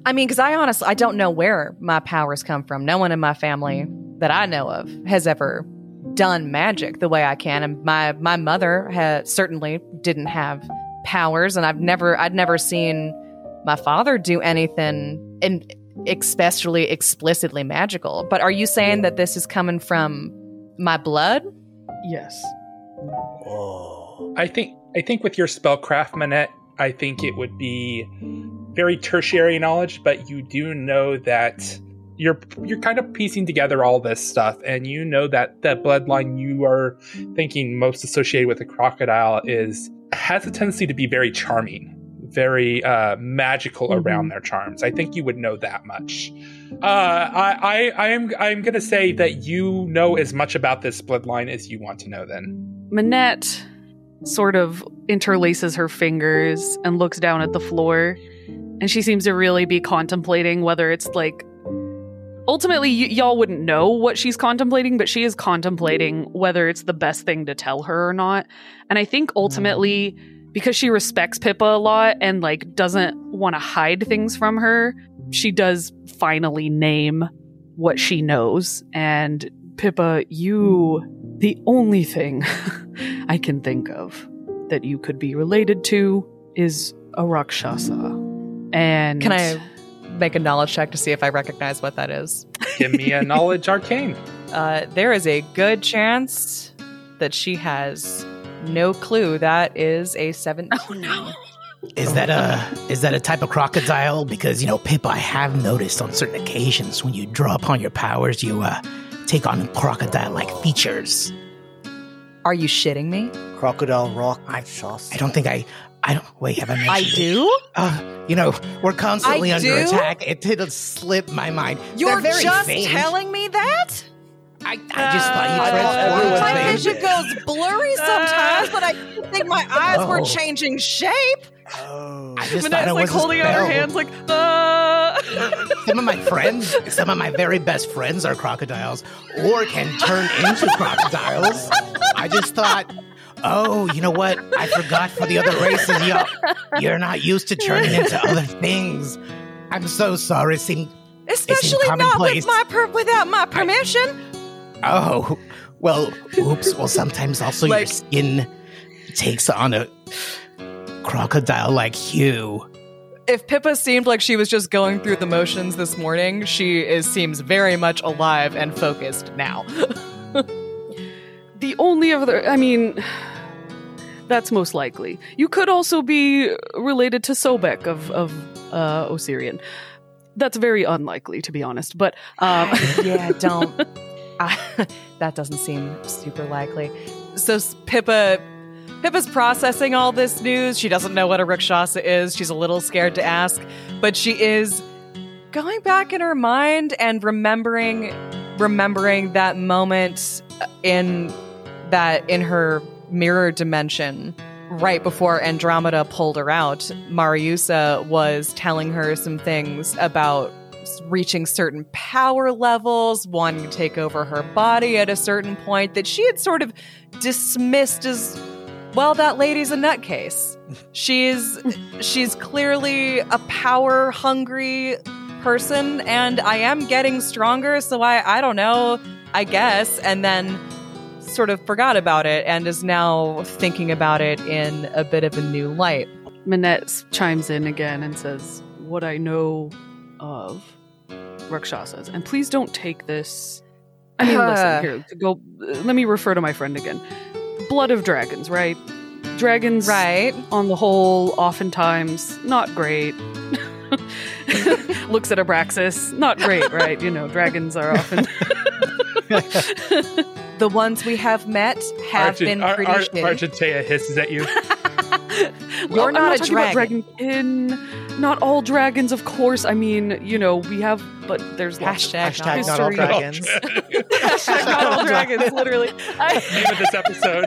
I 0.04 0.12
mean, 0.12 0.26
because 0.26 0.38
I 0.38 0.54
honestly 0.54 0.86
I 0.88 0.94
don't 0.94 1.16
know 1.16 1.30
where 1.30 1.76
my 1.80 2.00
powers 2.00 2.42
come 2.42 2.64
from. 2.64 2.84
No 2.84 2.98
one 2.98 3.12
in 3.12 3.20
my 3.20 3.34
family 3.34 3.86
that 4.18 4.30
I 4.30 4.46
know 4.46 4.68
of 4.68 4.90
has 5.06 5.26
ever 5.26 5.66
done 6.14 6.50
magic 6.50 7.00
the 7.00 7.08
way 7.08 7.24
I 7.24 7.34
can, 7.34 7.62
and 7.62 7.82
my 7.84 8.12
my 8.12 8.36
mother 8.36 8.88
had 8.90 9.26
certainly 9.28 9.80
didn't 10.02 10.26
have 10.26 10.68
powers, 11.04 11.56
and 11.56 11.64
I've 11.64 11.80
never 11.80 12.18
I'd 12.18 12.34
never 12.34 12.58
seen 12.58 13.14
my 13.64 13.76
father 13.76 14.18
do 14.18 14.40
anything 14.40 15.38
and 15.42 15.74
especially 16.06 16.84
explicitly 16.84 17.62
magical. 17.62 18.26
But 18.30 18.40
are 18.40 18.50
you 18.50 18.66
saying 18.66 19.02
that 19.02 19.16
this 19.16 19.36
is 19.36 19.46
coming 19.46 19.78
from 19.78 20.30
my 20.80 20.96
blood? 20.96 21.44
Yes. 22.04 22.42
Oh. 23.46 24.34
I 24.36 24.46
think 24.46 24.76
I 24.96 25.02
think 25.02 25.22
with 25.22 25.38
your 25.38 25.46
spellcraft, 25.46 26.16
Minette, 26.16 26.50
I 26.78 26.90
think 26.90 27.22
it 27.22 27.36
would 27.36 27.56
be 27.58 28.06
very 28.72 28.96
tertiary 28.96 29.58
knowledge, 29.58 30.02
but 30.02 30.28
you 30.28 30.42
do 30.42 30.74
know 30.74 31.16
that 31.18 31.78
you're 32.16 32.40
you're 32.64 32.80
kind 32.80 32.98
of 32.98 33.12
piecing 33.12 33.46
together 33.46 33.84
all 33.84 34.00
this 34.00 34.26
stuff, 34.26 34.58
and 34.64 34.86
you 34.86 35.04
know 35.04 35.28
that 35.28 35.62
the 35.62 35.76
bloodline 35.76 36.38
you 36.38 36.64
are 36.64 36.98
thinking 37.34 37.78
most 37.78 38.02
associated 38.02 38.48
with 38.48 38.60
a 38.60 38.64
crocodile 38.64 39.40
is 39.44 39.90
has 40.12 40.46
a 40.46 40.50
tendency 40.50 40.86
to 40.86 40.94
be 40.94 41.06
very 41.06 41.30
charming, 41.30 41.94
very 42.30 42.82
uh, 42.84 43.16
magical 43.16 43.92
around 43.92 44.28
their 44.28 44.40
charms. 44.40 44.82
I 44.82 44.90
think 44.90 45.14
you 45.14 45.24
would 45.24 45.36
know 45.36 45.56
that 45.56 45.84
much. 45.84 46.32
Uh, 46.82 46.86
I, 46.86 47.58
I 47.62 47.90
I 47.96 48.08
am 48.08 48.30
I'm 48.38 48.62
gonna 48.62 48.80
say 48.80 49.12
that 49.12 49.42
you 49.44 49.86
know 49.88 50.16
as 50.16 50.32
much 50.32 50.54
about 50.54 50.82
this 50.82 51.02
bloodline 51.02 51.50
as 51.50 51.68
you 51.68 51.80
want 51.80 51.98
to 52.00 52.08
know. 52.08 52.24
Then. 52.24 52.88
Minette 52.90 53.64
sort 54.24 54.54
of 54.54 54.86
interlaces 55.08 55.76
her 55.76 55.88
fingers 55.88 56.78
and 56.84 56.98
looks 56.98 57.18
down 57.18 57.40
at 57.40 57.52
the 57.52 57.60
floor, 57.60 58.16
and 58.80 58.90
she 58.90 59.02
seems 59.02 59.24
to 59.24 59.32
really 59.32 59.64
be 59.64 59.80
contemplating 59.80 60.62
whether 60.62 60.90
it's 60.90 61.08
like. 61.08 61.44
Ultimately, 62.48 62.88
y- 62.88 63.06
y'all 63.06 63.36
wouldn't 63.36 63.60
know 63.60 63.88
what 63.88 64.18
she's 64.18 64.36
contemplating, 64.36 64.98
but 64.98 65.08
she 65.08 65.22
is 65.22 65.36
contemplating 65.36 66.24
whether 66.32 66.68
it's 66.68 66.82
the 66.82 66.94
best 66.94 67.24
thing 67.24 67.46
to 67.46 67.54
tell 67.54 67.82
her 67.82 68.08
or 68.08 68.12
not. 68.12 68.46
And 68.88 68.98
I 68.98 69.04
think 69.04 69.30
ultimately, 69.36 70.16
because 70.52 70.76
she 70.76 70.90
respects 70.90 71.38
Pippa 71.38 71.64
a 71.64 71.78
lot 71.78 72.16
and 72.20 72.40
like 72.40 72.74
doesn't 72.74 73.16
want 73.32 73.54
to 73.54 73.60
hide 73.60 74.06
things 74.06 74.36
from 74.36 74.56
her, 74.56 74.94
she 75.30 75.50
does 75.50 75.92
finally 76.18 76.68
name 76.68 77.28
what 77.76 77.98
she 77.98 78.22
knows. 78.22 78.82
And 78.92 79.48
Pippa, 79.76 80.24
you, 80.28 81.02
the 81.38 81.56
only 81.66 82.04
thing 82.04 82.44
I 83.28 83.38
can 83.38 83.60
think 83.60 83.88
of 83.90 84.28
that 84.68 84.84
you 84.84 84.98
could 84.98 85.18
be 85.18 85.34
related 85.34 85.84
to 85.84 86.26
is 86.56 86.94
a 87.14 87.26
Rakshasa. 87.26 87.92
And 88.72 89.20
Can 89.20 89.32
I 89.32 89.60
make 90.18 90.34
a 90.34 90.38
knowledge 90.38 90.72
check 90.72 90.90
to 90.92 90.98
see 90.98 91.12
if 91.12 91.22
I 91.22 91.28
recognize 91.28 91.82
what 91.82 91.96
that 91.96 92.10
is? 92.10 92.46
Give 92.78 92.92
me 92.92 93.12
a 93.12 93.22
knowledge 93.22 93.68
arcane. 93.68 94.16
Uh, 94.50 94.84
there 94.94 95.12
is 95.12 95.28
a 95.28 95.42
good 95.54 95.80
chance 95.80 96.74
that 97.20 97.32
she 97.32 97.54
has 97.54 98.26
no 98.68 98.92
clue. 98.92 99.38
That 99.38 99.76
is 99.76 100.16
a 100.16 100.32
17. 100.32 101.34
Is 101.96 102.12
that 102.12 102.28
a 102.28 102.92
is 102.92 103.00
that 103.00 103.14
a 103.14 103.20
type 103.20 103.42
of 103.42 103.48
crocodile? 103.48 104.24
Because 104.24 104.60
you 104.60 104.68
know, 104.68 104.78
Pip, 104.78 105.06
I 105.06 105.16
have 105.16 105.62
noticed 105.62 106.02
on 106.02 106.12
certain 106.12 106.40
occasions 106.40 107.02
when 107.02 107.14
you 107.14 107.24
draw 107.26 107.54
upon 107.54 107.80
your 107.80 107.90
powers, 107.90 108.42
you 108.42 108.62
uh, 108.62 108.82
take 109.26 109.46
on 109.46 109.66
crocodile-like 109.74 110.50
features. 110.58 111.32
Are 112.44 112.54
you 112.54 112.68
shitting 112.68 113.06
me? 113.06 113.30
Crocodile 113.58 114.10
rock. 114.10 114.40
I- 114.46 114.62
sauce. 114.62 115.10
I 115.12 115.16
don't 115.16 115.32
think 115.32 115.46
I. 115.46 115.64
I 116.02 116.14
don't. 116.14 116.24
Wait, 116.40 116.58
have 116.58 116.70
I 116.70 116.76
mentioned? 116.76 116.90
I 116.90 116.98
it? 117.00 117.14
do? 117.14 117.58
Uh, 117.76 118.24
you 118.28 118.36
know, 118.36 118.54
we're 118.82 118.92
constantly 118.94 119.52
I 119.52 119.56
under 119.56 119.68
do? 119.68 119.86
attack. 119.88 120.26
It 120.26 120.40
did 120.40 120.72
slip 120.72 121.30
my 121.30 121.50
mind. 121.50 121.78
You're 121.96 122.20
very 122.20 122.42
just 122.42 122.66
faint. 122.66 122.88
telling 122.88 123.30
me 123.30 123.48
that? 123.48 124.04
I, 124.62 124.72
I 124.94 125.12
just 125.12 125.26
thought 125.32 125.50
you 125.50 125.62
Uh, 125.62 125.70
transformed 125.70 126.32
everyone's 126.32 126.40
My 126.40 126.72
vision 126.72 127.02
goes 127.02 127.44
blurry 127.44 127.96
sometimes, 127.96 128.70
but 128.70 128.82
I 128.82 128.92
think 129.32 129.46
my 129.46 129.66
eyes 129.70 130.06
were 130.06 130.20
Oh. 130.20 130.24
changing 130.24 130.78
shape. 130.78 131.12
Oh. 131.78 132.34
I 132.36 132.46
just 132.48 132.68
thought 132.68 132.72
Minette's 132.82 132.90
it 132.90 132.92
like 132.94 133.02
was 133.02 133.10
holding 133.10 133.40
out 133.40 133.54
her 133.54 133.64
hands, 133.66 133.94
like, 133.94 134.08
uh. 134.28 135.20
Some 135.86 135.98
of 135.98 136.04
my 136.04 136.16
friends, 136.16 136.74
some 136.92 137.08
of 137.10 137.16
my 137.18 137.30
very 137.30 137.58
best 137.58 137.90
friends 137.90 138.24
are 138.24 138.34
crocodiles 138.34 139.02
or 139.44 139.64
can 139.66 139.86
turn 140.00 140.28
into 140.44 140.66
crocodiles. 140.76 141.68
I 142.16 142.28
just 142.28 142.54
thought, 142.54 142.92
oh, 143.44 143.90
you 143.92 144.00
know 144.00 144.10
what? 144.10 144.38
I 144.58 144.66
forgot 144.66 145.10
for 145.10 145.26
the 145.26 145.38
other 145.38 145.56
races, 145.60 146.06
y'all, 146.06 146.26
you're 146.80 146.98
not 146.98 147.22
used 147.24 147.48
to 147.48 147.56
turning 147.56 147.92
into 147.94 148.20
other 148.28 148.42
things. 148.42 149.18
I'm 149.70 149.86
so 149.88 150.16
sorry. 150.16 150.56
It 150.56 150.60
seemed, 150.60 150.88
Especially 151.28 151.78
not 151.96 152.18
with 152.20 152.46
my 152.46 152.64
per- 152.68 152.86
without 152.88 153.28
my 153.28 153.46
permission. 153.46 154.29
Oh, 154.82 155.38
well, 155.80 156.12
oops. 156.38 156.74
Well, 156.74 156.88
sometimes 156.88 157.40
also 157.40 157.66
your 157.66 157.86
skin 157.86 158.46
takes 159.14 159.48
on 159.48 159.74
a 159.74 159.86
crocodile 161.02 161.72
like 161.72 161.94
hue. 161.94 162.66
If 163.26 163.46
Pippa 163.46 163.76
seemed 163.76 164.06
like 164.06 164.20
she 164.20 164.36
was 164.36 164.48
just 164.48 164.70
going 164.70 165.00
through 165.00 165.16
the 165.16 165.26
motions 165.26 165.76
this 165.76 165.96
morning, 165.96 166.44
she 166.44 166.80
is 166.80 167.08
seems 167.08 167.40
very 167.40 167.76
much 167.76 168.02
alive 168.02 168.56
and 168.56 168.76
focused 168.76 169.32
now. 169.36 169.64
The 171.60 171.76
only 171.78 172.10
other, 172.10 172.48
I 172.48 172.56
mean, 172.56 173.04
that's 174.28 174.50
most 174.50 174.72
likely. 174.72 175.20
You 175.36 175.46
could 175.46 175.68
also 175.68 176.00
be 176.00 176.56
related 176.74 177.22
to 177.24 177.32
Sobek 177.32 177.86
of 177.86 178.10
of 178.10 178.32
uh, 178.72 179.06
Osirian. 179.10 179.60
That's 180.36 180.56
very 180.56 180.84
unlikely, 180.84 181.42
to 181.42 181.52
be 181.52 181.62
honest. 181.62 181.98
But 181.98 182.14
um, 182.38 182.70
yeah, 183.04 183.32
don't. 183.38 183.86
That 185.18 185.34
doesn't 185.34 185.58
seem 185.58 186.02
super 186.04 186.44
likely. 186.44 186.90
So 187.36 187.58
Pippa, 187.84 188.40
Pippa's 189.02 189.28
processing 189.28 189.94
all 189.94 190.12
this 190.12 190.40
news. 190.40 190.78
She 190.78 190.88
doesn't 190.88 191.12
know 191.12 191.26
what 191.26 191.40
a 191.40 191.44
Rakshasa 191.44 192.10
is. 192.10 192.34
She's 192.34 192.48
a 192.48 192.54
little 192.54 192.80
scared 192.80 193.14
to 193.16 193.22
ask, 193.22 193.60
but 194.00 194.16
she 194.16 194.40
is 194.40 194.82
going 195.52 195.80
back 195.82 196.14
in 196.14 196.22
her 196.22 196.34
mind 196.34 196.94
and 196.98 197.22
remembering, 197.22 198.14
remembering 198.58 199.34
that 199.34 199.58
moment 199.58 200.42
in 200.82 201.30
that 201.90 202.28
in 202.30 202.40
her 202.40 202.82
mirror 203.10 203.52
dimension 203.52 204.34
right 204.70 205.02
before 205.02 205.42
Andromeda 205.42 206.04
pulled 206.06 206.36
her 206.36 206.48
out, 206.48 206.78
Mariusa 207.10 208.06
was 208.06 208.54
telling 208.54 208.92
her 208.92 209.16
some 209.16 209.38
things 209.38 209.96
about 209.98 210.52
reaching 211.04 211.46
certain 211.46 211.84
power 211.92 212.52
levels, 212.52 213.26
wanting 213.26 213.62
to 213.62 213.70
take 213.70 213.98
over 213.98 214.24
her 214.24 214.42
body 214.42 214.98
at 214.98 215.08
a 215.08 215.16
certain 215.16 215.56
point 215.56 215.94
that 215.94 216.06
she 216.06 216.24
had 216.26 216.38
sort 216.38 216.62
of 216.62 216.72
dismissed 217.20 218.04
as 218.04 218.40
well 218.94 219.14
that 219.14 219.38
lady's 219.38 219.70
a 219.70 219.76
nutcase. 219.76 220.56
She's 220.92 221.58
she's 222.00 222.34
clearly 222.36 223.20
a 223.20 223.38
power 223.48 224.10
hungry 224.10 224.96
person 225.42 226.00
and 226.02 226.38
I 226.40 226.56
am 226.56 226.86
getting 226.86 227.20
stronger 227.20 227.80
so 227.80 228.02
I 228.02 228.38
I 228.38 228.40
don't 228.40 228.56
know, 228.56 229.00
I 229.34 229.44
guess 229.44 229.98
and 230.00 230.24
then 230.24 230.58
sort 231.20 231.50
of 231.50 231.64
forgot 231.66 231.96
about 231.96 232.26
it 232.26 232.44
and 232.46 232.66
is 232.66 232.84
now 232.84 233.42
thinking 233.44 233.90
about 233.90 234.20
it 234.20 234.40
in 234.40 234.86
a 234.94 235.04
bit 235.04 235.24
of 235.24 235.36
a 235.36 235.42
new 235.42 235.72
light. 235.72 236.08
Minette 236.46 237.04
chimes 237.10 237.50
in 237.50 237.66
again 237.66 238.02
and 238.02 238.18
says, 238.18 238.62
What 238.78 239.04
I 239.04 239.16
know 239.16 239.70
of 240.20 240.62
Rakshasas. 241.50 242.08
And 242.08 242.24
please 242.24 242.48
don't 242.48 242.72
take 242.72 243.06
this. 243.06 243.62
I 244.18 244.26
mean, 244.26 244.36
Uh. 244.36 244.50
listen, 244.50 244.82
here, 244.82 245.04
to 245.08 245.16
go. 245.16 245.40
Let 245.58 245.96
me 245.96 246.04
refer 246.04 246.34
to 246.34 246.40
my 246.40 246.52
friend 246.52 246.76
again. 246.76 247.00
Blood 247.68 247.90
of 247.90 248.04
dragons, 248.04 248.48
right? 248.50 248.76
Dragons, 249.38 249.88
Right. 249.88 250.34
on 250.52 250.68
the 250.68 250.76
whole, 250.76 251.30
oftentimes 251.38 252.38
not 252.44 252.72
great. 252.74 253.14
Looks 255.08 255.30
at 255.32 255.38
Abraxas, 255.38 256.12
not 256.16 256.38
great, 256.38 256.70
right? 256.72 257.00
You 257.00 257.10
know, 257.10 257.26
dragons 257.28 257.76
are 257.76 257.92
often. 257.92 258.26
The 260.58 260.68
ones 260.68 261.04
we 261.04 261.16
have 261.16 261.48
met 261.48 261.82
have 262.12 262.28
Argent- 262.40 262.60
been 262.60 262.74
pretty 262.74 262.90
Ar- 262.92 262.98
shitty. 262.98 263.22
Argentea 263.22 263.82
hisses 263.84 264.18
at 264.18 264.30
you. 264.30 264.44
You're 265.90 266.08
I'm 266.08 266.14
not 266.14 266.34
a 266.34 266.38
talking 266.38 266.52
about 266.54 266.72
dragon. 266.72 267.02
dragonkin. 267.18 268.18
Not 268.18 268.42
all 268.42 268.60
dragons, 268.60 269.12
of 269.12 269.24
course. 269.24 269.64
I 269.64 269.72
mean, 269.72 270.20
you 270.22 270.36
know, 270.38 270.56
we 270.56 270.80
have, 270.82 271.02
but 271.26 271.40
there's 271.56 271.80
lots 271.80 272.06
of 272.06 272.12
Hashtag, 272.12 272.32
Hashtag 272.42 272.66
not 272.66 272.80
all 272.80 272.90
dragons. 272.90 273.46
Hashtag 273.48 274.64
not 274.66 274.92
all 274.92 275.04
dragons, 275.06 275.52
literally. 275.52 275.90
I, 276.18 276.34
Name 276.54 276.72
of 276.72 276.78
this 276.78 276.94
episode. 276.94 277.46